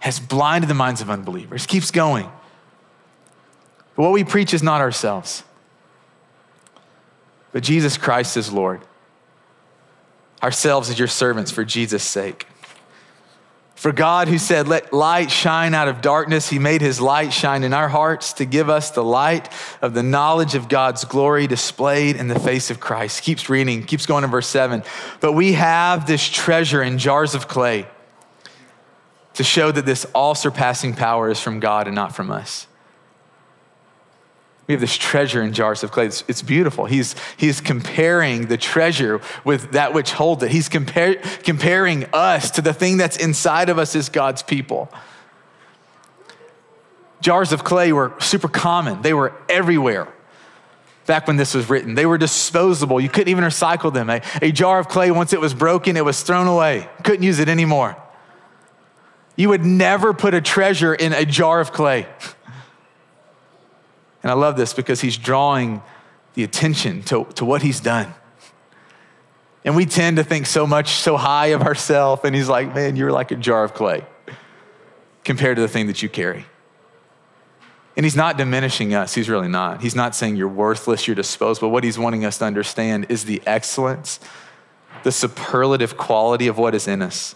has 0.00 0.18
blinded 0.18 0.70
the 0.70 0.74
minds 0.74 1.02
of 1.02 1.10
unbelievers. 1.10 1.66
Keeps 1.66 1.90
going. 1.90 2.30
But 3.96 4.02
what 4.02 4.12
we 4.12 4.24
preach 4.24 4.54
is 4.54 4.62
not 4.62 4.80
ourselves, 4.80 5.42
but 7.52 7.62
Jesus 7.62 7.98
Christ 7.98 8.36
is 8.36 8.50
Lord 8.50 8.80
ourselves 10.42 10.90
as 10.90 10.98
your 10.98 11.08
servants 11.08 11.50
for 11.50 11.64
Jesus' 11.64 12.04
sake. 12.04 12.46
For 13.78 13.92
God, 13.92 14.26
who 14.26 14.38
said, 14.38 14.66
Let 14.66 14.92
light 14.92 15.30
shine 15.30 15.72
out 15.72 15.86
of 15.86 16.00
darkness, 16.00 16.50
He 16.50 16.58
made 16.58 16.80
His 16.80 17.00
light 17.00 17.32
shine 17.32 17.62
in 17.62 17.72
our 17.72 17.88
hearts 17.88 18.32
to 18.34 18.44
give 18.44 18.68
us 18.68 18.90
the 18.90 19.04
light 19.04 19.52
of 19.80 19.94
the 19.94 20.02
knowledge 20.02 20.56
of 20.56 20.68
God's 20.68 21.04
glory 21.04 21.46
displayed 21.46 22.16
in 22.16 22.26
the 22.26 22.40
face 22.40 22.72
of 22.72 22.80
Christ. 22.80 23.22
Keeps 23.22 23.48
reading, 23.48 23.84
keeps 23.84 24.04
going 24.04 24.22
to 24.22 24.28
verse 24.28 24.48
7. 24.48 24.82
But 25.20 25.34
we 25.34 25.52
have 25.52 26.08
this 26.08 26.28
treasure 26.28 26.82
in 26.82 26.98
jars 26.98 27.36
of 27.36 27.46
clay 27.46 27.86
to 29.34 29.44
show 29.44 29.70
that 29.70 29.86
this 29.86 30.04
all 30.06 30.34
surpassing 30.34 30.92
power 30.94 31.30
is 31.30 31.38
from 31.38 31.60
God 31.60 31.86
and 31.86 31.94
not 31.94 32.16
from 32.16 32.32
us. 32.32 32.66
We 34.68 34.74
have 34.74 34.80
this 34.82 34.96
treasure 34.96 35.42
in 35.42 35.54
jars 35.54 35.82
of 35.82 35.90
clay. 35.90 36.06
It's, 36.06 36.22
it's, 36.28 36.42
beautiful. 36.42 36.84
He's, 36.84 37.16
he's 37.38 37.60
comparing 37.60 38.46
the 38.46 38.58
treasure 38.58 39.22
with 39.42 39.72
that 39.72 39.94
which 39.94 40.12
holds 40.12 40.42
it. 40.42 40.50
He's 40.50 40.68
compar- 40.68 41.42
comparing 41.42 42.04
us 42.12 42.50
to 42.52 42.62
the 42.62 42.74
thing 42.74 42.98
that's 42.98 43.16
inside 43.16 43.70
of 43.70 43.78
us 43.78 43.96
as 43.96 44.10
God's 44.10 44.42
people. 44.42 44.92
Jars 47.22 47.52
of 47.52 47.64
clay 47.64 47.92
were 47.92 48.12
super 48.20 48.48
common, 48.48 49.02
they 49.02 49.14
were 49.14 49.32
everywhere 49.48 50.06
back 51.06 51.26
when 51.26 51.38
this 51.38 51.54
was 51.54 51.70
written. 51.70 51.94
They 51.94 52.04
were 52.04 52.18
disposable. 52.18 53.00
You 53.00 53.08
couldn't 53.08 53.28
even 53.30 53.42
recycle 53.42 53.90
them. 53.90 54.10
A, 54.10 54.20
a 54.42 54.52
jar 54.52 54.78
of 54.78 54.88
clay, 54.88 55.10
once 55.10 55.32
it 55.32 55.40
was 55.40 55.54
broken, 55.54 55.96
it 55.96 56.04
was 56.04 56.22
thrown 56.22 56.46
away. 56.46 56.86
Couldn't 57.02 57.22
use 57.22 57.38
it 57.38 57.48
anymore. 57.48 57.96
You 59.34 59.48
would 59.48 59.64
never 59.64 60.12
put 60.12 60.34
a 60.34 60.42
treasure 60.42 60.94
in 60.94 61.14
a 61.14 61.24
jar 61.24 61.60
of 61.60 61.72
clay. 61.72 62.06
And 64.22 64.30
I 64.30 64.34
love 64.34 64.56
this 64.56 64.74
because 64.74 65.00
he's 65.00 65.16
drawing 65.16 65.82
the 66.34 66.44
attention 66.44 67.02
to, 67.04 67.24
to 67.36 67.44
what 67.44 67.62
he's 67.62 67.80
done. 67.80 68.12
And 69.64 69.76
we 69.76 69.86
tend 69.86 70.16
to 70.16 70.24
think 70.24 70.46
so 70.46 70.66
much, 70.66 70.90
so 70.90 71.16
high 71.16 71.48
of 71.48 71.62
ourselves. 71.62 72.22
And 72.24 72.34
he's 72.34 72.48
like, 72.48 72.74
man, 72.74 72.96
you're 72.96 73.12
like 73.12 73.30
a 73.30 73.36
jar 73.36 73.64
of 73.64 73.74
clay 73.74 74.04
compared 75.24 75.56
to 75.56 75.62
the 75.62 75.68
thing 75.68 75.88
that 75.88 76.02
you 76.02 76.08
carry. 76.08 76.46
And 77.96 78.04
he's 78.04 78.16
not 78.16 78.38
diminishing 78.38 78.94
us. 78.94 79.14
He's 79.14 79.28
really 79.28 79.48
not. 79.48 79.82
He's 79.82 79.96
not 79.96 80.14
saying 80.14 80.36
you're 80.36 80.48
worthless, 80.48 81.08
you're 81.08 81.16
disposable. 81.16 81.70
What 81.70 81.82
he's 81.82 81.98
wanting 81.98 82.24
us 82.24 82.38
to 82.38 82.44
understand 82.44 83.06
is 83.08 83.24
the 83.24 83.42
excellence, 83.44 84.20
the 85.02 85.10
superlative 85.10 85.96
quality 85.96 86.46
of 86.46 86.58
what 86.58 86.74
is 86.74 86.86
in 86.86 87.02
us 87.02 87.34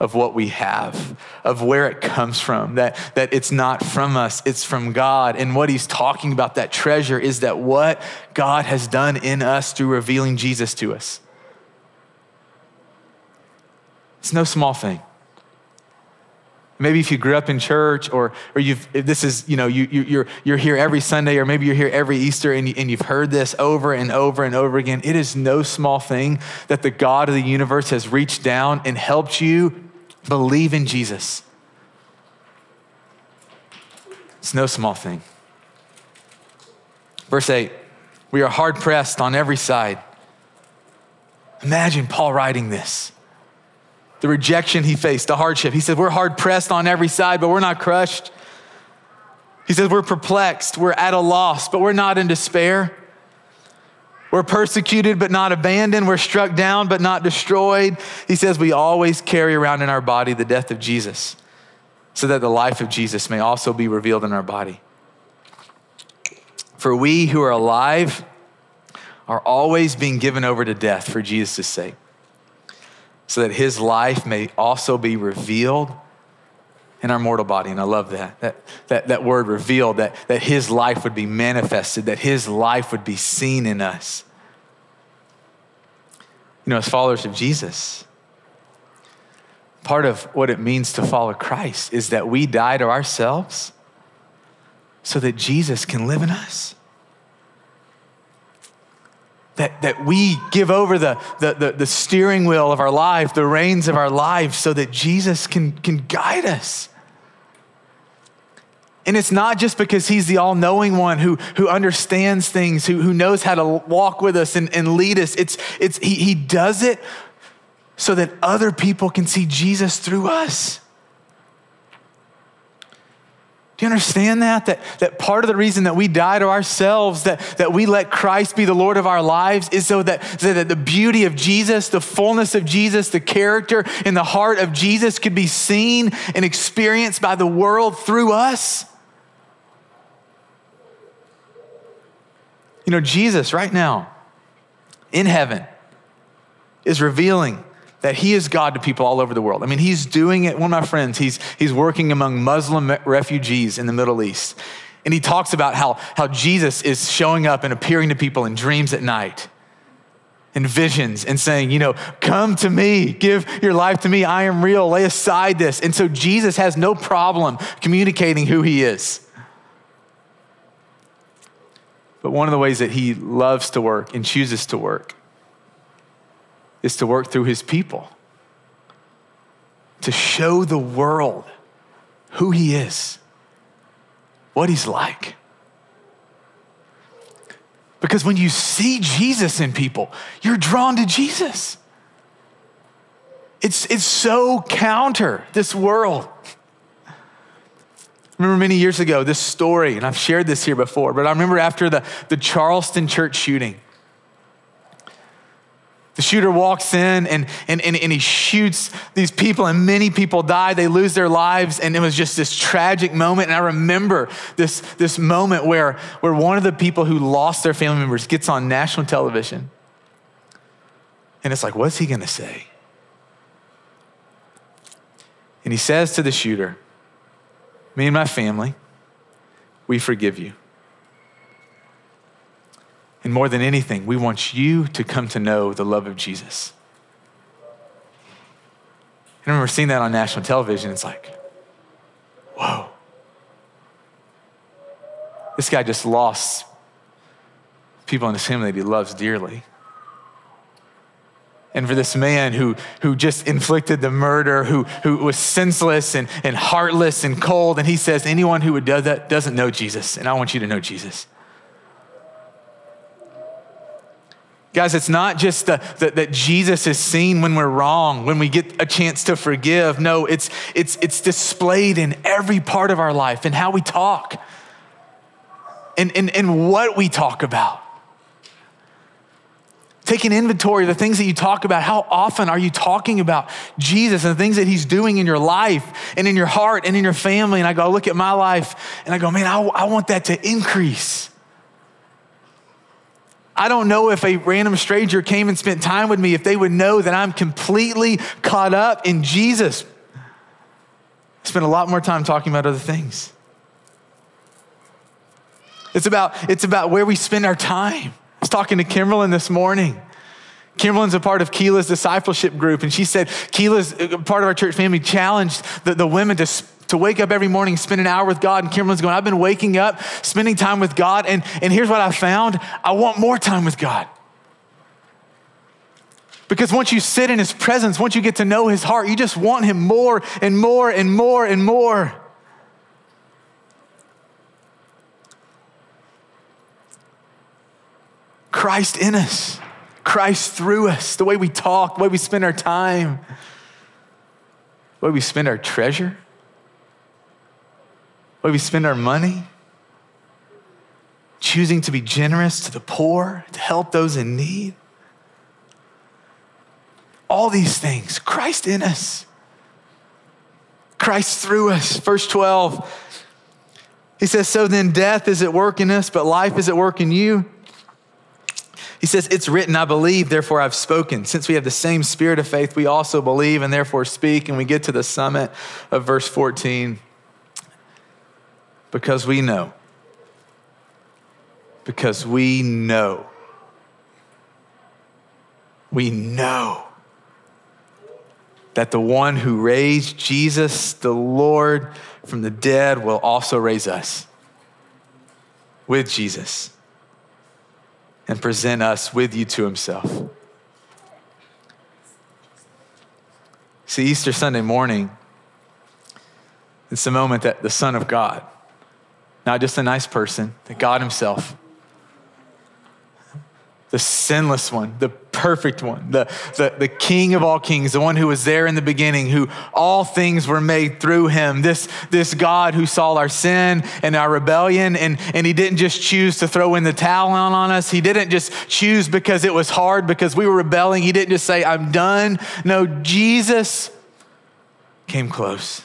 of 0.00 0.14
what 0.14 0.34
we 0.34 0.48
have, 0.48 1.16
of 1.44 1.62
where 1.62 1.88
it 1.88 2.00
comes 2.00 2.40
from, 2.40 2.76
that, 2.76 2.98
that 3.14 3.34
it's 3.34 3.52
not 3.52 3.84
from 3.84 4.16
us, 4.16 4.42
it's 4.46 4.64
from 4.64 4.94
God. 4.94 5.36
And 5.36 5.54
what 5.54 5.68
he's 5.68 5.86
talking 5.86 6.32
about, 6.32 6.54
that 6.54 6.72
treasure, 6.72 7.18
is 7.18 7.40
that 7.40 7.58
what 7.58 8.00
God 8.32 8.64
has 8.64 8.88
done 8.88 9.18
in 9.18 9.42
us 9.42 9.74
through 9.74 9.88
revealing 9.88 10.38
Jesus 10.38 10.72
to 10.74 10.94
us. 10.94 11.20
It's 14.20 14.32
no 14.32 14.44
small 14.44 14.72
thing. 14.72 15.00
Maybe 16.78 16.98
if 16.98 17.10
you 17.10 17.18
grew 17.18 17.36
up 17.36 17.50
in 17.50 17.58
church 17.58 18.10
or, 18.10 18.32
or 18.54 18.60
you've, 18.60 18.88
this 18.94 19.22
is, 19.22 19.46
you 19.46 19.58
know, 19.58 19.66
you, 19.66 19.86
you, 19.90 20.00
you're, 20.02 20.26
you're 20.44 20.56
here 20.56 20.78
every 20.78 21.00
Sunday 21.00 21.36
or 21.36 21.44
maybe 21.44 21.66
you're 21.66 21.74
here 21.74 21.90
every 21.90 22.16
Easter 22.16 22.54
and, 22.54 22.66
you, 22.66 22.74
and 22.78 22.90
you've 22.90 23.02
heard 23.02 23.30
this 23.30 23.54
over 23.58 23.92
and 23.92 24.10
over 24.10 24.44
and 24.44 24.54
over 24.54 24.78
again. 24.78 25.02
It 25.04 25.14
is 25.14 25.36
no 25.36 25.62
small 25.62 26.00
thing 26.00 26.38
that 26.68 26.80
the 26.80 26.90
God 26.90 27.28
of 27.28 27.34
the 27.34 27.42
universe 27.42 27.90
has 27.90 28.08
reached 28.08 28.42
down 28.42 28.80
and 28.86 28.96
helped 28.96 29.42
you 29.42 29.89
Believe 30.28 30.74
in 30.74 30.86
Jesus. 30.86 31.42
It's 34.38 34.54
no 34.54 34.66
small 34.66 34.94
thing. 34.94 35.22
Verse 37.28 37.48
8 37.48 37.72
We 38.30 38.42
are 38.42 38.48
hard 38.48 38.76
pressed 38.76 39.20
on 39.20 39.34
every 39.34 39.56
side. 39.56 39.98
Imagine 41.62 42.06
Paul 42.06 42.32
writing 42.32 42.70
this. 42.70 43.12
The 44.20 44.28
rejection 44.28 44.84
he 44.84 44.96
faced, 44.96 45.28
the 45.28 45.36
hardship. 45.36 45.72
He 45.72 45.80
said, 45.80 45.98
We're 45.98 46.10
hard 46.10 46.36
pressed 46.36 46.72
on 46.72 46.86
every 46.86 47.08
side, 47.08 47.40
but 47.40 47.48
we're 47.48 47.60
not 47.60 47.80
crushed. 47.80 48.30
He 49.66 49.72
says, 49.72 49.90
We're 49.90 50.02
perplexed, 50.02 50.76
we're 50.76 50.92
at 50.92 51.14
a 51.14 51.20
loss, 51.20 51.68
but 51.68 51.80
we're 51.80 51.92
not 51.92 52.18
in 52.18 52.26
despair. 52.26 52.96
We're 54.30 54.42
persecuted 54.42 55.18
but 55.18 55.30
not 55.30 55.52
abandoned. 55.52 56.06
We're 56.06 56.16
struck 56.16 56.54
down 56.54 56.88
but 56.88 57.00
not 57.00 57.22
destroyed. 57.22 57.98
He 58.28 58.36
says 58.36 58.58
we 58.58 58.72
always 58.72 59.20
carry 59.20 59.54
around 59.54 59.82
in 59.82 59.88
our 59.88 60.00
body 60.00 60.34
the 60.34 60.44
death 60.44 60.70
of 60.70 60.78
Jesus 60.78 61.36
so 62.14 62.26
that 62.26 62.40
the 62.40 62.50
life 62.50 62.80
of 62.80 62.88
Jesus 62.88 63.30
may 63.30 63.38
also 63.38 63.72
be 63.72 63.88
revealed 63.88 64.24
in 64.24 64.32
our 64.32 64.42
body. 64.42 64.80
For 66.76 66.94
we 66.94 67.26
who 67.26 67.42
are 67.42 67.50
alive 67.50 68.24
are 69.28 69.40
always 69.40 69.96
being 69.96 70.18
given 70.18 70.44
over 70.44 70.64
to 70.64 70.74
death 70.74 71.10
for 71.10 71.22
Jesus' 71.22 71.66
sake, 71.66 71.94
so 73.26 73.42
that 73.42 73.52
his 73.52 73.78
life 73.78 74.26
may 74.26 74.50
also 74.58 74.98
be 74.98 75.16
revealed 75.16 75.92
in 77.02 77.10
our 77.10 77.18
mortal 77.18 77.44
body. 77.44 77.70
And 77.70 77.80
I 77.80 77.84
love 77.84 78.10
that. 78.10 78.38
That, 78.40 78.56
that, 78.88 79.08
that 79.08 79.24
word 79.24 79.46
revealed, 79.46 79.96
that, 79.96 80.14
that 80.28 80.42
his 80.42 80.70
life 80.70 81.04
would 81.04 81.14
be 81.14 81.26
manifested, 81.26 82.06
that 82.06 82.18
his 82.18 82.46
life 82.46 82.92
would 82.92 83.04
be 83.04 83.16
seen 83.16 83.66
in 83.66 83.80
us. 83.80 84.24
You 86.66 86.70
know, 86.70 86.76
as 86.76 86.88
followers 86.88 87.24
of 87.24 87.34
Jesus, 87.34 88.04
part 89.82 90.04
of 90.04 90.24
what 90.34 90.50
it 90.50 90.60
means 90.60 90.92
to 90.92 91.02
follow 91.02 91.32
Christ 91.32 91.92
is 91.92 92.10
that 92.10 92.28
we 92.28 92.46
die 92.46 92.76
to 92.76 92.84
ourselves 92.84 93.72
so 95.02 95.18
that 95.20 95.36
Jesus 95.36 95.86
can 95.86 96.06
live 96.06 96.22
in 96.22 96.30
us. 96.30 96.74
That, 99.56 99.80
that 99.82 100.04
we 100.04 100.36
give 100.52 100.70
over 100.70 100.98
the, 100.98 101.18
the, 101.40 101.54
the, 101.54 101.72
the 101.72 101.86
steering 101.86 102.44
wheel 102.44 102.72
of 102.72 102.78
our 102.78 102.90
life, 102.90 103.34
the 103.34 103.46
reins 103.46 103.88
of 103.88 103.96
our 103.96 104.10
life, 104.10 104.54
so 104.54 104.72
that 104.74 104.90
Jesus 104.90 105.46
can, 105.46 105.72
can 105.72 106.04
guide 106.06 106.44
us. 106.44 106.89
And 109.06 109.16
it's 109.16 109.32
not 109.32 109.58
just 109.58 109.78
because 109.78 110.08
he's 110.08 110.26
the 110.26 110.36
all 110.36 110.54
knowing 110.54 110.96
one 110.96 111.18
who, 111.18 111.36
who 111.56 111.68
understands 111.68 112.48
things, 112.48 112.86
who, 112.86 113.00
who 113.00 113.14
knows 113.14 113.42
how 113.42 113.54
to 113.54 113.64
walk 113.64 114.20
with 114.20 114.36
us 114.36 114.56
and, 114.56 114.74
and 114.74 114.94
lead 114.96 115.18
us. 115.18 115.34
It's, 115.36 115.56
it's, 115.80 115.98
he, 115.98 116.16
he 116.16 116.34
does 116.34 116.82
it 116.82 117.00
so 117.96 118.14
that 118.14 118.30
other 118.42 118.72
people 118.72 119.08
can 119.10 119.26
see 119.26 119.46
Jesus 119.46 119.98
through 119.98 120.28
us. 120.28 120.80
Do 123.80 123.86
you 123.86 123.92
understand 123.92 124.42
that? 124.42 124.66
That, 124.66 124.80
that 124.98 125.18
part 125.18 125.42
of 125.42 125.48
the 125.48 125.56
reason 125.56 125.84
that 125.84 125.96
we 125.96 126.06
die 126.06 126.38
to 126.38 126.48
ourselves, 126.48 127.22
that, 127.22 127.40
that 127.56 127.72
we 127.72 127.86
let 127.86 128.10
Christ 128.10 128.54
be 128.54 128.66
the 128.66 128.74
Lord 128.74 128.98
of 128.98 129.06
our 129.06 129.22
lives, 129.22 129.70
is 129.70 129.86
so 129.86 130.02
that, 130.02 130.22
so 130.38 130.52
that 130.52 130.68
the 130.68 130.76
beauty 130.76 131.24
of 131.24 131.34
Jesus, 131.34 131.88
the 131.88 132.02
fullness 132.02 132.54
of 132.54 132.66
Jesus, 132.66 133.08
the 133.08 133.20
character 133.20 133.84
and 134.04 134.14
the 134.14 134.22
heart 134.22 134.58
of 134.58 134.74
Jesus 134.74 135.18
could 135.18 135.34
be 135.34 135.46
seen 135.46 136.10
and 136.34 136.44
experienced 136.44 137.22
by 137.22 137.36
the 137.36 137.46
world 137.46 137.98
through 137.98 138.32
us. 138.32 138.84
You 142.90 142.96
know, 142.96 143.02
Jesus 143.02 143.52
right 143.52 143.72
now 143.72 144.12
in 145.12 145.26
heaven 145.26 145.64
is 146.84 147.00
revealing 147.00 147.62
that 148.00 148.16
he 148.16 148.34
is 148.34 148.48
God 148.48 148.74
to 148.74 148.80
people 148.80 149.06
all 149.06 149.20
over 149.20 149.32
the 149.32 149.40
world. 149.40 149.62
I 149.62 149.66
mean, 149.66 149.78
he's 149.78 150.06
doing 150.06 150.42
it. 150.42 150.58
One 150.58 150.74
of 150.74 150.80
my 150.80 150.84
friends, 150.84 151.16
he's, 151.16 151.38
he's 151.56 151.72
working 151.72 152.10
among 152.10 152.42
Muslim 152.42 152.90
refugees 153.04 153.78
in 153.78 153.86
the 153.86 153.92
Middle 153.92 154.20
East. 154.24 154.58
And 155.04 155.14
he 155.14 155.20
talks 155.20 155.52
about 155.52 155.76
how, 155.76 155.98
how 156.16 156.26
Jesus 156.26 156.82
is 156.82 157.08
showing 157.08 157.46
up 157.46 157.62
and 157.62 157.72
appearing 157.72 158.08
to 158.08 158.16
people 158.16 158.44
in 158.44 158.56
dreams 158.56 158.92
at 158.92 159.04
night, 159.04 159.48
in 160.56 160.66
visions, 160.66 161.24
and 161.24 161.38
saying, 161.38 161.70
you 161.70 161.78
know, 161.78 161.92
come 162.20 162.56
to 162.56 162.68
me, 162.68 163.12
give 163.12 163.46
your 163.62 163.72
life 163.72 164.00
to 164.00 164.08
me. 164.08 164.24
I 164.24 164.42
am 164.42 164.64
real. 164.64 164.88
Lay 164.88 165.04
aside 165.04 165.60
this. 165.60 165.78
And 165.78 165.94
so 165.94 166.08
Jesus 166.08 166.56
has 166.56 166.76
no 166.76 166.96
problem 166.96 167.56
communicating 167.80 168.48
who 168.48 168.62
he 168.62 168.82
is. 168.82 169.24
But 172.22 172.32
one 172.32 172.48
of 172.48 172.52
the 172.52 172.58
ways 172.58 172.78
that 172.80 172.90
he 172.90 173.14
loves 173.14 173.70
to 173.70 173.80
work 173.80 174.14
and 174.14 174.24
chooses 174.24 174.66
to 174.66 174.78
work 174.78 175.14
is 176.82 176.96
to 176.96 177.06
work 177.06 177.30
through 177.30 177.44
his 177.44 177.62
people, 177.62 178.08
to 180.02 180.12
show 180.12 180.64
the 180.64 180.78
world 180.78 181.44
who 182.32 182.50
he 182.50 182.74
is, 182.74 183.18
what 184.52 184.68
he's 184.68 184.86
like. 184.86 185.36
Because 188.00 188.24
when 188.24 188.36
you 188.36 188.48
see 188.48 188.98
Jesus 189.00 189.60
in 189.60 189.72
people, 189.72 190.10
you're 190.42 190.56
drawn 190.56 190.96
to 190.96 191.06
Jesus. 191.06 191.76
It's, 193.60 193.84
it's 193.86 194.04
so 194.04 194.62
counter 194.62 195.44
this 195.52 195.74
world. 195.74 196.26
Remember 198.40 198.56
many 198.56 198.76
years 198.76 199.00
ago 199.00 199.22
this 199.22 199.38
story, 199.38 199.98
and 199.98 200.06
I've 200.06 200.16
shared 200.16 200.46
this 200.46 200.64
here 200.64 200.74
before, 200.74 201.12
but 201.12 201.26
I 201.26 201.30
remember 201.30 201.58
after 201.58 201.90
the, 201.90 202.02
the 202.30 202.38
Charleston 202.38 203.06
church 203.06 203.36
shooting, 203.36 203.78
the 206.14 206.22
shooter 206.22 206.50
walks 206.50 206.94
in 206.94 207.26
and, 207.26 207.46
and, 207.68 207.82
and, 207.82 207.94
and, 207.94 208.10
he 208.10 208.18
shoots 208.18 208.90
these 209.12 209.30
people, 209.30 209.66
and 209.66 209.84
many 209.84 210.08
people 210.08 210.42
die. 210.42 210.72
They 210.72 210.88
lose 210.88 211.12
their 211.12 211.28
lives, 211.28 211.80
and 211.80 211.94
it 211.94 212.00
was 212.00 212.16
just 212.16 212.34
this 212.34 212.58
tragic 212.58 213.12
moment. 213.12 213.48
And 213.48 213.54
I 213.54 213.58
remember 213.58 214.30
this, 214.56 214.80
this 214.96 215.18
moment 215.18 215.66
where, 215.66 215.98
where 216.20 216.32
one 216.32 216.56
of 216.56 216.62
the 216.62 216.72
people 216.72 217.04
who 217.04 217.18
lost 217.18 217.62
their 217.62 217.74
family 217.74 217.98
members 217.98 218.26
gets 218.26 218.48
on 218.48 218.68
national 218.68 219.04
television 219.04 219.70
And 221.44 221.52
it's 221.52 221.62
like, 221.62 221.74
what's 221.74 221.98
he 221.98 222.06
going 222.06 222.20
to 222.20 222.26
say? 222.26 222.68
And 225.62 225.74
he 225.74 225.78
says 225.78 226.14
to 226.14 226.22
the 226.22 226.32
shooter, 226.32 226.78
Me 227.96 228.06
and 228.06 228.14
my 228.14 228.24
family, 228.24 228.74
we 229.86 229.98
forgive 229.98 230.38
you. 230.38 230.52
And 233.22 233.32
more 233.32 233.48
than 233.48 233.60
anything, 233.60 234.06
we 234.06 234.16
want 234.16 234.54
you 234.54 234.86
to 234.88 235.04
come 235.04 235.28
to 235.28 235.38
know 235.38 235.74
the 235.74 235.84
love 235.84 236.06
of 236.06 236.16
Jesus. 236.16 236.72
I 239.46 239.50
remember 239.50 239.66
seeing 239.66 239.88
that 239.88 240.00
on 240.00 240.12
national 240.12 240.44
television. 240.44 240.90
It's 240.90 241.04
like, 241.04 241.26
whoa. 242.56 242.86
This 245.56 245.68
guy 245.68 245.82
just 245.82 246.06
lost 246.06 246.64
people 248.06 248.28
in 248.28 248.34
his 248.34 248.46
family 248.46 248.70
that 248.70 248.76
he 248.76 248.82
loves 248.82 249.12
dearly. 249.12 249.64
And 251.72 251.86
for 251.86 251.94
this 251.94 252.16
man 252.16 252.52
who, 252.52 252.74
who 253.02 253.14
just 253.14 253.46
inflicted 253.46 254.00
the 254.00 254.10
murder, 254.10 254.64
who, 254.64 254.84
who 255.04 255.18
was 255.18 255.36
senseless 255.36 256.16
and, 256.16 256.28
and 256.42 256.56
heartless 256.56 257.22
and 257.22 257.40
cold, 257.40 257.78
and 257.78 257.86
he 257.86 257.96
says, 257.96 258.26
anyone 258.26 258.60
who 258.60 258.72
would 258.72 258.84
do 258.84 259.00
that 259.00 259.28
doesn't 259.28 259.54
know 259.54 259.70
Jesus, 259.70 260.16
and 260.16 260.28
I 260.28 260.32
want 260.32 260.52
you 260.52 260.60
to 260.60 260.66
know 260.66 260.80
Jesus. 260.80 261.28
Guys, 264.72 264.94
it's 264.94 265.08
not 265.08 265.36
just 265.36 265.66
the, 265.66 265.80
the, 265.98 266.10
that 266.12 266.30
Jesus 266.32 266.86
is 266.86 266.98
seen 266.98 267.40
when 267.40 267.56
we're 267.56 267.68
wrong, 267.68 268.24
when 268.24 268.38
we 268.38 268.48
get 268.48 268.80
a 268.80 268.86
chance 268.86 269.24
to 269.24 269.34
forgive. 269.34 269.98
No, 269.98 270.26
it's, 270.26 270.48
it's, 270.76 270.96
it's 271.02 271.20
displayed 271.20 271.98
in 271.98 272.16
every 272.24 272.60
part 272.60 272.92
of 272.92 273.00
our 273.00 273.12
life 273.12 273.44
and 273.44 273.54
how 273.54 273.72
we 273.72 273.80
talk 273.80 274.40
and, 275.98 276.16
and, 276.16 276.30
and 276.30 276.68
what 276.70 276.96
we 276.96 277.08
talk 277.08 277.42
about. 277.42 277.82
Take 280.10 280.24
an 280.24 280.32
inventory 280.32 280.82
of 280.82 280.88
the 280.88 280.94
things 280.96 281.18
that 281.18 281.24
you 281.24 281.32
talk 281.32 281.64
about. 281.64 281.84
How 281.84 282.04
often 282.10 282.48
are 282.48 282.58
you 282.58 282.68
talking 282.68 283.20
about 283.20 283.48
Jesus 283.78 284.24
and 284.24 284.34
the 284.34 284.36
things 284.36 284.56
that 284.56 284.66
He's 284.66 284.84
doing 284.84 285.18
in 285.18 285.24
your 285.24 285.38
life 285.38 286.12
and 286.16 286.26
in 286.26 286.34
your 286.34 286.46
heart 286.46 286.84
and 286.84 286.96
in 286.96 287.04
your 287.04 287.12
family? 287.12 287.60
And 287.60 287.66
I 287.68 287.74
go, 287.74 287.84
I 287.84 287.86
look 287.86 288.08
at 288.08 288.16
my 288.16 288.32
life 288.32 289.02
and 289.04 289.14
I 289.14 289.18
go, 289.18 289.30
man, 289.30 289.46
I, 289.46 289.60
I 289.62 289.84
want 289.84 290.08
that 290.08 290.24
to 290.24 290.48
increase. 290.48 291.30
I 293.54 293.68
don't 293.68 293.86
know 293.86 294.10
if 294.10 294.24
a 294.24 294.38
random 294.38 294.74
stranger 294.74 295.22
came 295.22 295.48
and 295.48 295.56
spent 295.56 295.80
time 295.80 296.08
with 296.08 296.18
me, 296.18 296.34
if 296.34 296.42
they 296.42 296.56
would 296.56 296.72
know 296.72 297.00
that 297.00 297.14
I'm 297.14 297.32
completely 297.32 298.16
caught 298.42 298.74
up 298.74 299.06
in 299.06 299.22
Jesus. 299.22 299.84
I 300.16 301.46
spend 301.48 301.64
a 301.64 301.68
lot 301.68 301.88
more 301.88 302.00
time 302.00 302.24
talking 302.24 302.52
about 302.52 302.66
other 302.66 302.80
things. 302.80 303.32
It's 305.94 306.06
about, 306.06 306.50
it's 306.50 306.64
about 306.64 306.90
where 306.90 307.06
we 307.06 307.14
spend 307.14 307.46
our 307.46 307.54
time. 307.54 308.12
I 308.40 308.42
was 308.42 308.48
talking 308.48 308.78
to 308.78 308.84
Kimberlyn 308.84 309.30
this 309.30 309.50
morning. 309.50 310.00
Kimberlyn's 310.78 311.12
a 311.12 311.20
part 311.20 311.42
of 311.42 311.50
Keela's 311.50 311.86
discipleship 311.86 312.56
group, 312.56 312.82
and 312.82 312.90
she 312.90 313.04
said 313.04 313.28
Keela's 313.28 313.92
uh, 313.92 314.16
part 314.18 314.42
of 314.42 314.46
our 314.46 314.54
church 314.54 314.74
family 314.74 314.98
challenged 314.98 315.62
the, 315.84 315.94
the 315.94 316.06
women 316.06 316.38
to 316.38 316.46
to 316.88 316.98
wake 316.98 317.20
up 317.20 317.30
every 317.30 317.46
morning, 317.46 317.76
spend 317.76 318.00
an 318.00 318.06
hour 318.06 318.24
with 318.24 318.40
God. 318.40 318.64
And 318.64 318.72
Kimberlyn's 318.72 319.00
going, 319.00 319.14
I've 319.14 319.22
been 319.22 319.38
waking 319.38 319.76
up, 319.76 320.02
spending 320.24 320.56
time 320.56 320.80
with 320.80 320.96
God. 320.96 321.24
And, 321.24 321.44
and 321.62 321.72
here's 321.72 321.88
what 321.88 322.00
I 322.00 322.10
found 322.10 322.58
I 322.82 322.92
want 322.92 323.16
more 323.18 323.38
time 323.38 323.64
with 323.64 323.78
God. 323.78 324.08
Because 326.48 326.72
once 326.72 326.90
you 326.90 326.98
sit 326.98 327.30
in 327.30 327.38
his 327.38 327.52
presence, 327.52 328.00
once 328.00 328.16
you 328.16 328.22
get 328.22 328.36
to 328.36 328.44
know 328.44 328.66
his 328.66 328.82
heart, 328.82 329.06
you 329.08 329.14
just 329.14 329.36
want 329.36 329.66
him 329.66 329.78
more 329.78 330.20
and 330.42 330.58
more 330.58 330.90
and 330.90 331.14
more 331.14 331.46
and 331.46 331.64
more. 331.64 332.19
Christ 338.60 338.98
in 338.98 339.14
us, 339.14 339.58
Christ 340.04 340.52
through 340.52 340.88
us, 340.88 341.16
the 341.16 341.24
way 341.24 341.38
we 341.38 341.48
talk, 341.48 341.96
the 341.96 342.02
way 342.02 342.08
we 342.08 342.18
spend 342.18 342.44
our 342.44 342.52
time, 342.52 343.18
the 345.00 345.06
way 345.06 345.12
we 345.12 345.22
spend 345.22 345.48
our 345.48 345.56
treasure 345.56 346.18
way 348.42 348.50
we 348.50 348.58
spend 348.58 348.86
our 348.86 348.94
money, 348.94 349.44
choosing 351.40 351.80
to 351.82 351.90
be 351.90 352.00
generous 352.00 352.60
to 352.60 352.70
the 352.70 352.80
poor, 352.80 353.44
to 353.52 353.60
help 353.60 353.92
those 353.92 354.16
in 354.16 354.36
need. 354.36 354.74
All 357.28 357.50
these 357.50 357.78
things, 357.78 358.18
Christ 358.18 358.66
in 358.66 358.82
us, 358.82 359.24
Christ 360.98 361.46
through 361.46 361.70
us. 361.70 361.98
Verse 361.98 362.26
12, 362.26 363.26
he 364.18 364.26
says, 364.26 364.48
So 364.48 364.66
then 364.66 364.90
death 364.90 365.28
is 365.28 365.42
at 365.42 365.54
work 365.54 365.80
in 365.80 365.90
us, 365.90 366.10
but 366.10 366.26
life 366.26 366.58
is 366.58 366.68
at 366.68 366.76
work 366.76 367.00
in 367.00 367.10
you. 367.10 367.46
He 369.00 369.06
says, 369.06 369.26
It's 369.28 369.48
written, 369.48 369.74
I 369.76 369.86
believe, 369.86 370.28
therefore 370.28 370.60
I've 370.60 370.74
spoken. 370.74 371.24
Since 371.24 371.48
we 371.48 371.54
have 371.54 371.64
the 371.64 371.70
same 371.70 372.02
spirit 372.02 372.38
of 372.38 372.46
faith, 372.46 372.76
we 372.76 372.84
also 372.86 373.22
believe 373.22 373.62
and 373.62 373.72
therefore 373.72 374.04
speak. 374.04 374.48
And 374.48 374.58
we 374.58 374.64
get 374.64 374.82
to 374.84 374.92
the 374.92 375.02
summit 375.02 375.50
of 375.90 376.04
verse 376.04 376.28
14. 376.28 376.98
Because 378.90 379.26
we 379.26 379.40
know. 379.40 379.72
Because 381.84 382.26
we 382.26 382.62
know. 382.62 383.26
We 385.90 386.10
know 386.10 386.86
that 388.74 388.90
the 388.90 389.00
one 389.00 389.36
who 389.36 389.60
raised 389.60 390.18
Jesus, 390.18 390.92
the 390.92 391.12
Lord, 391.12 391.88
from 392.26 392.42
the 392.42 392.50
dead 392.50 393.02
will 393.02 393.18
also 393.18 393.58
raise 393.58 393.88
us 393.88 394.26
with 395.86 396.08
Jesus 396.08 396.70
and 398.30 398.40
present 398.40 398.80
us 398.80 399.12
with 399.12 399.34
you 399.34 399.44
to 399.44 399.64
himself. 399.64 400.30
See, 403.86 404.04
Easter 404.04 404.32
Sunday 404.32 404.60
morning, 404.60 405.10
it's 406.92 407.02
the 407.02 407.10
moment 407.10 407.42
that 407.42 407.60
the 407.60 407.70
Son 407.70 407.96
of 407.96 408.06
God, 408.06 408.44
not 409.44 409.60
just 409.60 409.78
a 409.78 409.82
nice 409.82 410.06
person, 410.06 410.54
that 410.66 410.78
God 410.78 411.00
Himself, 411.00 411.56
the 413.90 413.98
sinless 413.98 414.70
one, 414.70 414.94
the 415.00 415.08
perfect 415.08 415.82
one, 415.82 416.12
the, 416.12 416.24
the, 416.56 416.72
the 416.78 416.88
King 416.88 417.34
of 417.34 417.42
all 417.42 417.58
kings, 417.58 417.92
the 417.92 418.00
one 418.00 418.14
who 418.14 418.28
was 418.28 418.44
there 418.44 418.66
in 418.66 418.76
the 418.76 418.82
beginning, 418.82 419.28
who 419.28 419.48
all 419.74 420.04
things 420.04 420.46
were 420.46 420.60
made 420.60 421.00
through 421.00 421.26
him, 421.26 421.62
this, 421.62 421.88
this 422.10 422.34
God 422.34 422.74
who 422.74 422.86
saw 422.86 423.14
our 423.14 423.28
sin 423.28 423.82
and 424.02 424.14
our 424.14 424.30
rebellion, 424.30 424.94
and, 424.94 425.18
and 425.34 425.44
he 425.44 425.52
didn't 425.52 425.78
just 425.78 426.00
choose 426.00 426.38
to 426.38 426.46
throw 426.46 426.76
in 426.76 426.84
the 426.84 426.92
towel 426.92 427.30
on, 427.30 427.52
on 427.52 427.70
us. 427.72 427.90
He 427.90 428.00
didn't 428.00 428.30
just 428.30 428.52
choose 428.68 429.08
because 429.08 429.44
it 429.44 429.52
was 429.52 429.70
hard, 429.70 430.06
because 430.06 430.36
we 430.36 430.46
were 430.46 430.56
rebelling. 430.56 431.02
He 431.02 431.12
didn't 431.12 431.30
just 431.30 431.44
say, 431.44 431.64
I'm 431.64 431.90
done. 431.90 432.38
No, 432.64 432.86
Jesus 432.86 433.90
came 435.08 435.28
close 435.28 435.82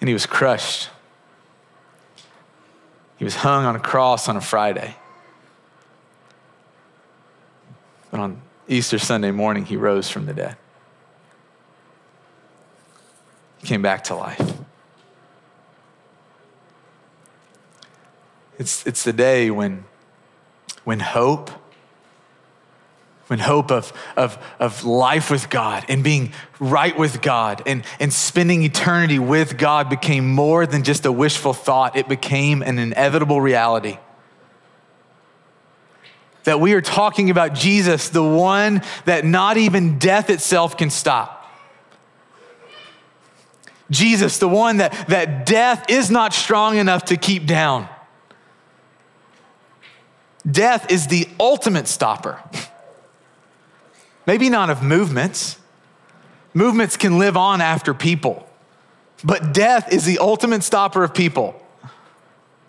and 0.00 0.08
he 0.08 0.14
was 0.14 0.24
crushed. 0.24 0.88
He 3.18 3.24
was 3.24 3.36
hung 3.36 3.64
on 3.64 3.76
a 3.76 3.80
cross 3.80 4.28
on 4.28 4.36
a 4.36 4.40
Friday. 4.40 4.94
But 8.16 8.22
on 8.22 8.40
Easter 8.66 8.98
Sunday 8.98 9.30
morning, 9.30 9.66
he 9.66 9.76
rose 9.76 10.08
from 10.08 10.24
the 10.24 10.32
dead. 10.32 10.56
He 13.58 13.66
came 13.66 13.82
back 13.82 14.04
to 14.04 14.14
life. 14.14 14.54
It's, 18.58 18.86
it's 18.86 19.04
the 19.04 19.12
day 19.12 19.50
when, 19.50 19.84
when 20.84 21.00
hope 21.00 21.50
when 23.26 23.40
hope 23.40 23.72
of, 23.72 23.92
of, 24.16 24.38
of 24.60 24.84
life 24.84 25.32
with 25.32 25.50
God 25.50 25.84
and 25.88 26.04
being 26.04 26.32
right 26.60 26.96
with 26.96 27.20
God 27.20 27.60
and, 27.66 27.84
and 27.98 28.12
spending 28.12 28.62
eternity 28.62 29.18
with 29.18 29.58
God 29.58 29.90
became 29.90 30.32
more 30.32 30.64
than 30.64 30.84
just 30.84 31.04
a 31.04 31.10
wishful 31.10 31.52
thought, 31.52 31.96
it 31.96 32.08
became 32.08 32.62
an 32.62 32.78
inevitable 32.78 33.40
reality. 33.40 33.98
That 36.46 36.60
we 36.60 36.74
are 36.74 36.80
talking 36.80 37.28
about 37.30 37.54
Jesus, 37.54 38.08
the 38.08 38.22
one 38.22 38.82
that 39.04 39.24
not 39.24 39.56
even 39.56 39.98
death 39.98 40.30
itself 40.30 40.76
can 40.76 40.90
stop. 40.90 41.44
Jesus, 43.90 44.38
the 44.38 44.48
one 44.48 44.76
that, 44.76 45.08
that 45.08 45.44
death 45.44 45.86
is 45.88 46.08
not 46.08 46.32
strong 46.32 46.76
enough 46.76 47.06
to 47.06 47.16
keep 47.16 47.46
down. 47.46 47.88
Death 50.48 50.90
is 50.90 51.08
the 51.08 51.28
ultimate 51.40 51.88
stopper. 51.88 52.40
Maybe 54.24 54.48
not 54.48 54.70
of 54.70 54.84
movements. 54.84 55.58
Movements 56.54 56.96
can 56.96 57.18
live 57.18 57.36
on 57.36 57.60
after 57.60 57.92
people, 57.92 58.48
but 59.24 59.52
death 59.52 59.92
is 59.92 60.04
the 60.04 60.18
ultimate 60.18 60.62
stopper 60.62 61.02
of 61.02 61.12
people. 61.12 61.60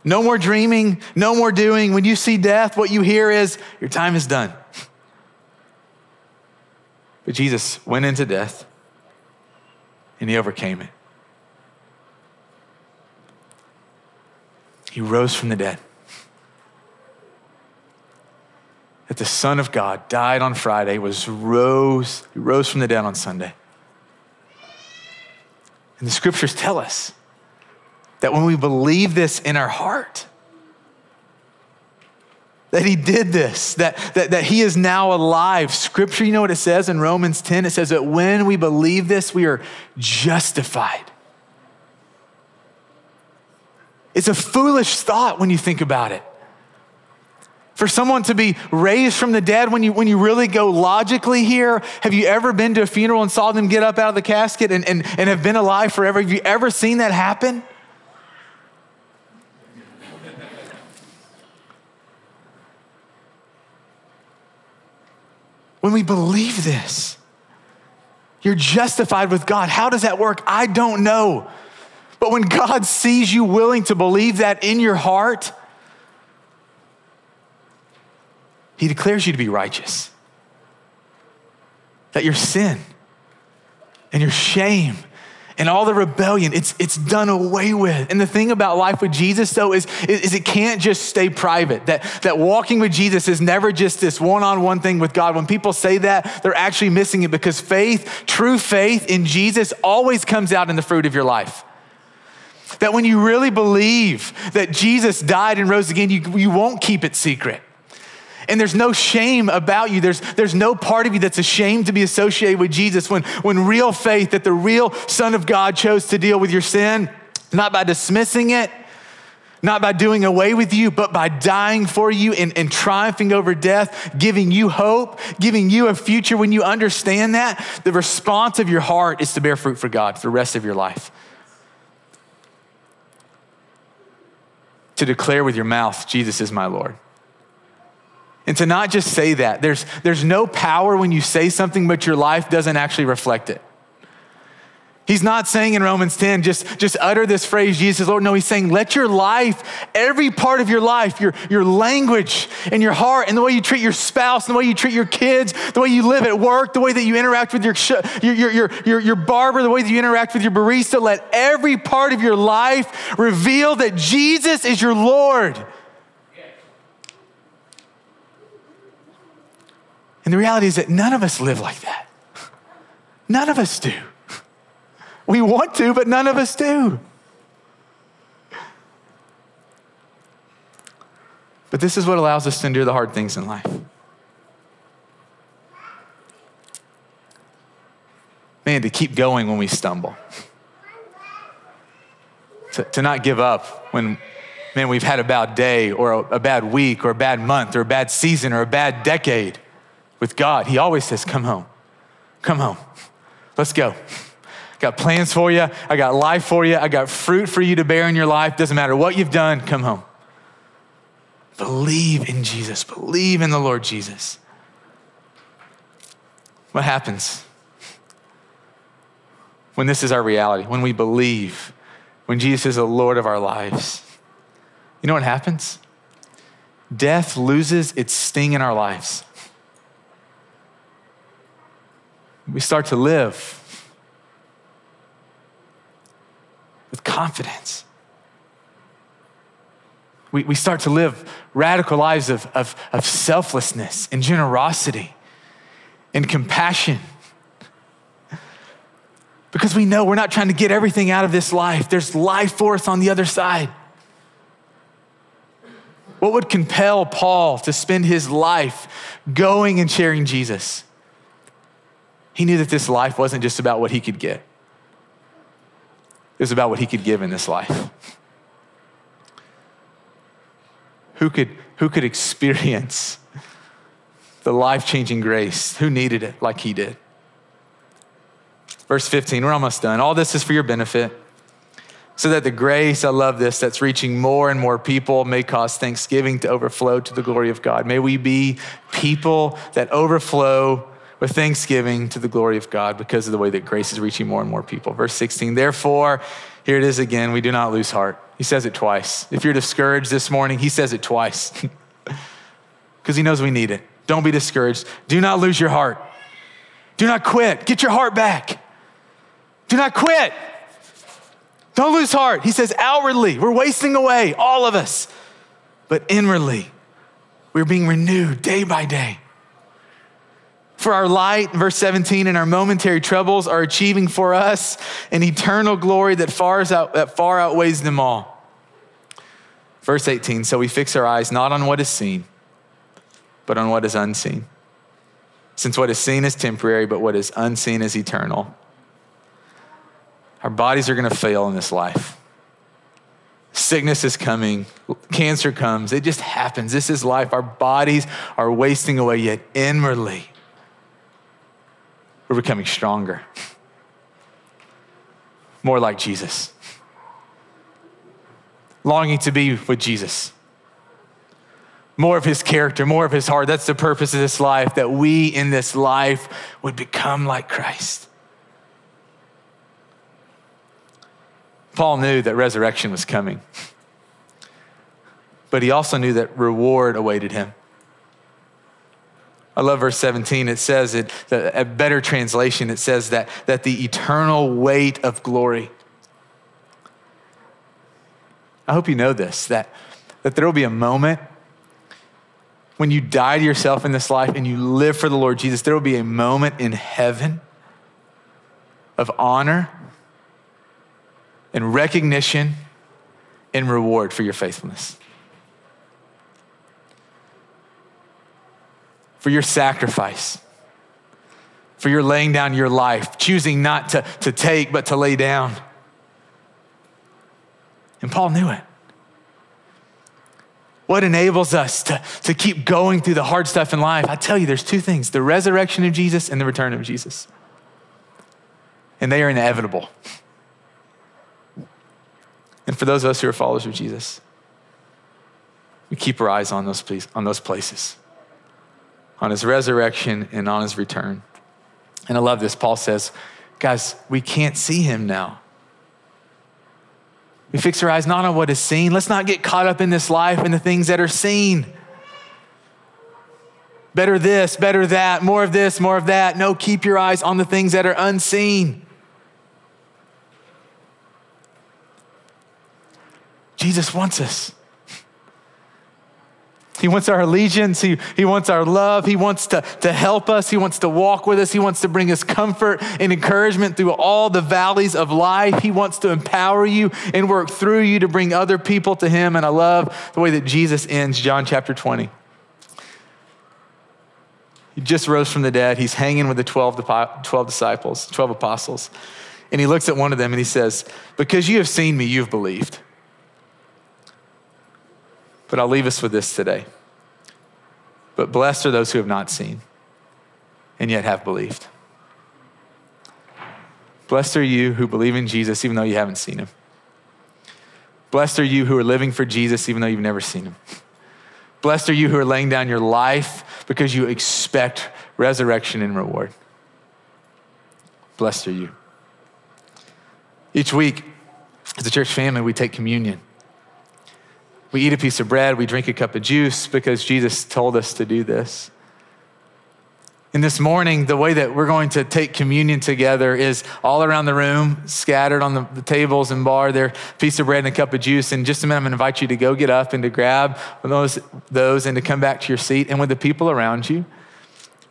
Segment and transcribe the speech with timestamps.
[0.08, 1.94] No more dreaming, no more doing.
[1.94, 4.54] When you see death, what you hear is, your time is done.
[7.26, 8.66] But Jesus went into death
[10.22, 10.88] and he overcame it.
[14.94, 15.78] He rose from the dead.
[19.08, 23.06] that the Son of God died on Friday, was rose, he rose from the dead
[23.06, 23.54] on Sunday.
[26.00, 27.14] And the scriptures tell us
[28.20, 30.28] that when we believe this in our heart,
[32.72, 35.74] that he did this, that, that, that he is now alive.
[35.74, 37.66] Scripture, you know what it says in Romans 10?
[37.66, 39.62] It says that when we believe this, we are
[39.98, 41.12] justified.
[44.14, 46.24] It's a foolish thought when you think about it.
[47.76, 51.46] For someone to be raised from the dead, when you, when you really go logically
[51.46, 54.16] here, have you ever been to a funeral and saw them get up out of
[54.16, 56.20] the casket and, and, and have been alive forever?
[56.20, 57.62] Have you ever seen that happen?
[65.88, 67.18] When we believe this,
[68.42, 69.70] you're justified with God.
[69.70, 70.44] How does that work?
[70.46, 71.50] I don't know.
[72.20, 75.54] But when God sees you willing to believe that in your heart,
[78.76, 80.12] He declares you to be righteous.
[82.12, 82.80] That your sin
[84.12, 84.98] and your shame
[85.58, 88.12] and all the rebellion, it's, it's done away with.
[88.12, 91.88] And the thing about life with Jesus, though, is, is it can't just stay private.
[91.88, 95.36] That, that walking with Jesus is never just this one on one thing with God.
[95.36, 100.26] When people say that, they're actually missing it because faith, true faith in Jesus, always
[100.26, 101.64] comes out in the fruit of your life.
[102.80, 107.04] That when you really believe that Jesus died and rose again, you, you won't keep
[107.04, 107.62] it secret.
[108.50, 110.00] And there's no shame about you.
[110.00, 113.66] There's, there's no part of you that's ashamed to be associated with Jesus when, when
[113.66, 117.10] real faith that the real Son of God chose to deal with your sin,
[117.52, 118.72] not by dismissing it,
[119.62, 123.56] not by doing away with you, but by dying for you and, and triumphing over
[123.56, 126.38] death, giving you hope, giving you a future.
[126.38, 130.16] When you understand that, the response of your heart is to bear fruit for God
[130.16, 131.12] for the rest of your life.
[134.98, 136.96] To declare with your mouth, Jesus is my Lord.
[138.48, 142.08] And to not just say that, there's, there's no power when you say something, but
[142.08, 143.62] your life doesn't actually reflect it.
[145.06, 148.24] He's not saying in Romans 10, just, just utter this phrase, Jesus, Lord.
[148.24, 152.84] No, he's saying, let your life, every part of your life, your, your language and
[152.84, 155.06] your heart, and the way you treat your spouse, and the way you treat your
[155.06, 157.76] kids, the way you live at work, the way that you interact with your,
[158.22, 161.78] your, your, your, your barber, the way that you interact with your barista, let every
[161.78, 165.58] part of your life reveal that Jesus is your Lord.
[170.28, 172.06] And the reality is that none of us live like that.
[173.30, 173.94] None of us do.
[175.26, 177.00] We want to, but none of us do.
[181.70, 183.66] But this is what allows us to endure the hard things in life.
[188.66, 190.18] Man, to keep going when we stumble.
[192.74, 193.64] To, to not give up
[193.94, 194.18] when,
[194.76, 197.78] man, we've had a bad day or a, a bad week or a bad month
[197.78, 199.58] or a bad season or a bad decade
[200.20, 201.66] with God, He always says, Come home.
[202.42, 202.78] Come home.
[203.58, 203.90] Let's go.
[203.90, 205.68] I got plans for you.
[205.90, 206.78] I got life for you.
[206.78, 208.58] I got fruit for you to bear in your life.
[208.58, 210.04] Doesn't matter what you've done, come home.
[211.58, 212.84] Believe in Jesus.
[212.84, 214.38] Believe in the Lord Jesus.
[216.72, 217.44] What happens
[219.74, 220.64] when this is our reality?
[220.64, 221.74] When we believe,
[222.28, 224.04] when Jesus is the Lord of our lives?
[225.02, 225.80] You know what happens?
[226.96, 229.24] Death loses its sting in our lives.
[232.52, 233.84] We start to live
[236.92, 237.84] with confidence.
[240.32, 245.14] We, we start to live radical lives of, of, of selflessness and generosity
[246.14, 247.00] and compassion.
[249.52, 252.54] Because we know we're not trying to get everything out of this life, there's life
[252.54, 253.70] for us on the other side.
[256.20, 260.84] What would compel Paul to spend his life going and sharing Jesus?
[262.38, 264.44] He knew that this life wasn't just about what he could get, it
[266.38, 267.90] was about what he could give in this life.
[271.16, 273.18] Who could, who could experience
[274.44, 275.78] the life changing grace?
[275.78, 276.96] Who needed it like he did?
[278.88, 280.00] Verse 15, we're almost done.
[280.00, 281.12] All this is for your benefit,
[282.18, 285.80] so that the grace, I love this, that's reaching more and more people may cause
[285.80, 287.88] thanksgiving to overflow to the glory of God.
[287.88, 288.60] May we be
[288.92, 290.88] people that overflow
[291.20, 294.28] with thanksgiving to the glory of God because of the way that grace is reaching
[294.28, 294.94] more and more people.
[294.94, 296.22] Verse 16, therefore,
[296.64, 298.22] here it is again, we do not lose heart.
[298.38, 299.26] He says it twice.
[299.32, 301.52] If you're discouraged this morning, he says it twice
[303.02, 303.82] because he knows we need it.
[304.06, 304.86] Don't be discouraged.
[305.08, 306.02] Do not lose your heart.
[306.98, 307.66] Do not quit.
[307.66, 308.64] Get your heart back.
[309.68, 310.34] Do not quit.
[311.76, 312.44] Don't lose heart.
[312.44, 315.08] He says outwardly, we're wasting away, all of us.
[315.88, 316.72] But inwardly,
[317.54, 319.20] We're being renewed day by day.
[320.78, 324.78] For our light, verse 17, and our momentary troubles are achieving for us
[325.12, 328.46] an eternal glory that far, out, that far outweighs them all.
[329.82, 332.26] Verse 18, so we fix our eyes not on what is seen,
[333.48, 334.46] but on what is unseen.
[335.56, 338.54] Since what is seen is temporary, but what is unseen is eternal.
[340.44, 342.18] Our bodies are going to fail in this life.
[343.52, 344.68] Sickness is coming,
[345.12, 346.72] cancer comes, it just happens.
[346.72, 347.34] This is life.
[347.34, 348.06] Our bodies
[348.38, 350.30] are wasting away, yet inwardly,
[352.28, 353.22] we're becoming stronger,
[355.64, 356.54] more like Jesus,
[358.84, 360.34] longing to be with Jesus.
[362.00, 363.48] More of his character, more of his heart.
[363.48, 366.30] That's the purpose of this life, that we in this life
[366.62, 368.08] would become like Christ.
[371.74, 373.42] Paul knew that resurrection was coming,
[375.50, 377.56] but he also knew that reward awaited him.
[379.58, 380.50] I love verse 17.
[380.50, 385.72] It says, it, a better translation, it says that, that the eternal weight of glory.
[388.68, 389.74] I hope you know this, that,
[390.22, 391.20] that there will be a moment
[392.76, 395.64] when you die to yourself in this life and you live for the Lord Jesus,
[395.64, 397.42] there will be a moment in heaven
[398.96, 399.72] of honor
[401.52, 402.54] and recognition
[403.56, 405.00] and reward for your faithfulness.
[409.28, 410.38] For your sacrifice,
[411.76, 415.54] for your laying down your life, choosing not to, to take, but to lay down.
[418.02, 418.62] And Paul knew it.
[420.86, 424.06] What enables us to, to keep going through the hard stuff in life?
[424.08, 427.28] I tell you, there's two things the resurrection of Jesus and the return of Jesus.
[429.02, 429.90] And they are inevitable.
[432.66, 434.22] And for those of us who are followers of Jesus,
[435.90, 437.98] we keep our eyes on those, please, on those places
[439.20, 441.24] on his resurrection and on his return.
[442.08, 442.56] And I love this.
[442.56, 443.12] Paul says,
[443.60, 445.40] guys, we can't see him now.
[447.52, 448.92] We fix our eyes not on what is seen.
[448.92, 451.66] Let's not get caught up in this life and the things that are seen.
[453.96, 456.38] Better this, better that, more of this, more of that.
[456.38, 458.86] No, keep your eyes on the things that are unseen.
[463.56, 464.54] Jesus wants us.
[466.88, 467.82] He wants our allegiance.
[467.82, 469.06] He, he wants our love.
[469.06, 470.50] He wants to, to help us.
[470.50, 471.52] He wants to walk with us.
[471.52, 475.60] He wants to bring us comfort and encouragement through all the valleys of life.
[475.60, 479.36] He wants to empower you and work through you to bring other people to Him.
[479.36, 482.10] And I love the way that Jesus ends John chapter 20.
[484.76, 485.78] He just rose from the dead.
[485.78, 486.86] He's hanging with the 12,
[487.22, 488.90] 12 disciples, 12 apostles.
[489.52, 490.86] And he looks at one of them and he says,
[491.18, 492.80] Because you have seen me, you've believed.
[495.50, 496.64] But I'll leave us with this today.
[498.18, 499.62] But blessed are those who have not seen
[500.80, 501.68] and yet have believed.
[504.08, 506.48] Blessed are you who believe in Jesus even though you haven't seen him.
[508.10, 510.56] Blessed are you who are living for Jesus even though you've never seen him.
[511.62, 516.34] Blessed are you who are laying down your life because you expect resurrection and reward.
[518.18, 518.70] Blessed are you.
[520.56, 521.04] Each week,
[521.78, 523.20] as a church family, we take communion.
[524.72, 527.76] We eat a piece of bread, we drink a cup of juice because Jesus told
[527.76, 528.72] us to do this.
[530.34, 534.26] And this morning, the way that we're going to take communion together is all around
[534.26, 537.72] the room, scattered on the, the tables and bar, there, piece of bread and a
[537.72, 538.32] cup of juice.
[538.34, 540.10] In just a minute, I'm going to invite you to go get up and to
[540.10, 541.18] grab those,
[541.50, 542.88] those and to come back to your seat.
[542.90, 544.06] And with the people around you,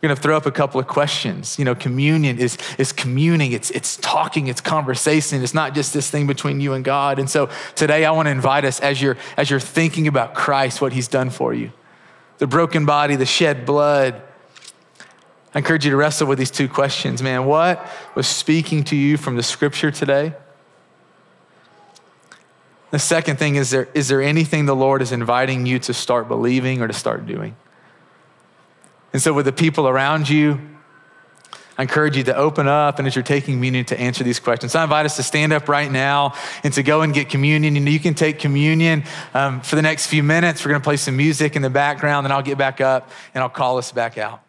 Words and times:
going 0.01 0.15
to 0.15 0.21
throw 0.21 0.37
up 0.37 0.45
a 0.45 0.51
couple 0.51 0.79
of 0.79 0.87
questions. 0.87 1.57
You 1.57 1.65
know, 1.65 1.73
communion 1.73 2.37
is, 2.37 2.57
is 2.77 2.91
communing, 2.91 3.51
it's, 3.51 3.71
it's 3.71 3.97
talking, 3.97 4.47
it's 4.47 4.61
conversation. 4.61 5.41
It's 5.41 5.53
not 5.53 5.73
just 5.73 5.93
this 5.93 6.09
thing 6.09 6.27
between 6.27 6.61
you 6.61 6.73
and 6.73 6.85
God. 6.85 7.17
And 7.17 7.29
so 7.29 7.49
today 7.75 8.05
I 8.05 8.11
want 8.11 8.27
to 8.27 8.31
invite 8.31 8.63
us 8.63 8.79
as 8.79 9.01
you're, 9.01 9.17
as 9.37 9.49
you're 9.49 9.59
thinking 9.59 10.07
about 10.07 10.35
Christ, 10.35 10.81
what 10.81 10.93
he's 10.93 11.07
done 11.07 11.29
for 11.29 11.53
you, 11.53 11.71
the 12.37 12.47
broken 12.47 12.85
body, 12.85 13.15
the 13.15 13.25
shed 13.25 13.65
blood. 13.65 14.21
I 15.55 15.59
encourage 15.59 15.85
you 15.85 15.91
to 15.91 15.97
wrestle 15.97 16.27
with 16.27 16.37
these 16.37 16.51
two 16.51 16.67
questions, 16.67 17.23
man. 17.23 17.45
What 17.45 17.83
was 18.13 18.27
speaking 18.27 18.83
to 18.85 18.95
you 18.95 19.17
from 19.17 19.35
the 19.35 19.43
scripture 19.43 19.89
today? 19.89 20.33
The 22.91 22.99
second 22.99 23.37
thing 23.37 23.55
is 23.55 23.71
there, 23.71 23.89
is 23.93 24.07
there 24.07 24.21
anything 24.21 24.65
the 24.65 24.75
Lord 24.75 25.01
is 25.01 25.11
inviting 25.11 25.65
you 25.65 25.79
to 25.79 25.93
start 25.93 26.27
believing 26.27 26.81
or 26.81 26.87
to 26.87 26.93
start 26.93 27.25
doing? 27.25 27.55
And 29.17 29.21
so, 29.23 29.33
with 29.33 29.45
the 29.45 29.51
people 29.51 29.87
around 29.87 30.29
you, 30.29 30.61
I 31.75 31.81
encourage 31.81 32.15
you 32.15 32.23
to 32.25 32.35
open 32.35 32.67
up 32.67 32.99
and 32.99 33.07
as 33.07 33.15
you're 33.15 33.23
taking 33.23 33.55
communion 33.55 33.83
to 33.85 33.99
answer 33.99 34.23
these 34.23 34.39
questions. 34.39 34.73
So 34.73 34.79
I 34.79 34.83
invite 34.83 35.07
us 35.07 35.15
to 35.15 35.23
stand 35.23 35.53
up 35.53 35.67
right 35.67 35.91
now 35.91 36.35
and 36.63 36.71
to 36.75 36.83
go 36.83 37.01
and 37.01 37.11
get 37.11 37.27
communion. 37.27 37.75
And 37.77 37.89
you 37.89 37.99
can 37.99 38.13
take 38.13 38.37
communion 38.37 39.05
um, 39.33 39.61
for 39.61 39.75
the 39.75 39.81
next 39.81 40.05
few 40.05 40.21
minutes. 40.21 40.63
We're 40.63 40.69
going 40.69 40.81
to 40.81 40.85
play 40.85 40.97
some 40.97 41.17
music 41.17 41.55
in 41.55 41.63
the 41.63 41.69
background, 41.71 42.27
and 42.27 42.33
I'll 42.33 42.43
get 42.43 42.59
back 42.59 42.79
up 42.79 43.09
and 43.33 43.41
I'll 43.41 43.49
call 43.49 43.79
us 43.79 43.91
back 43.91 44.19
out. 44.19 44.46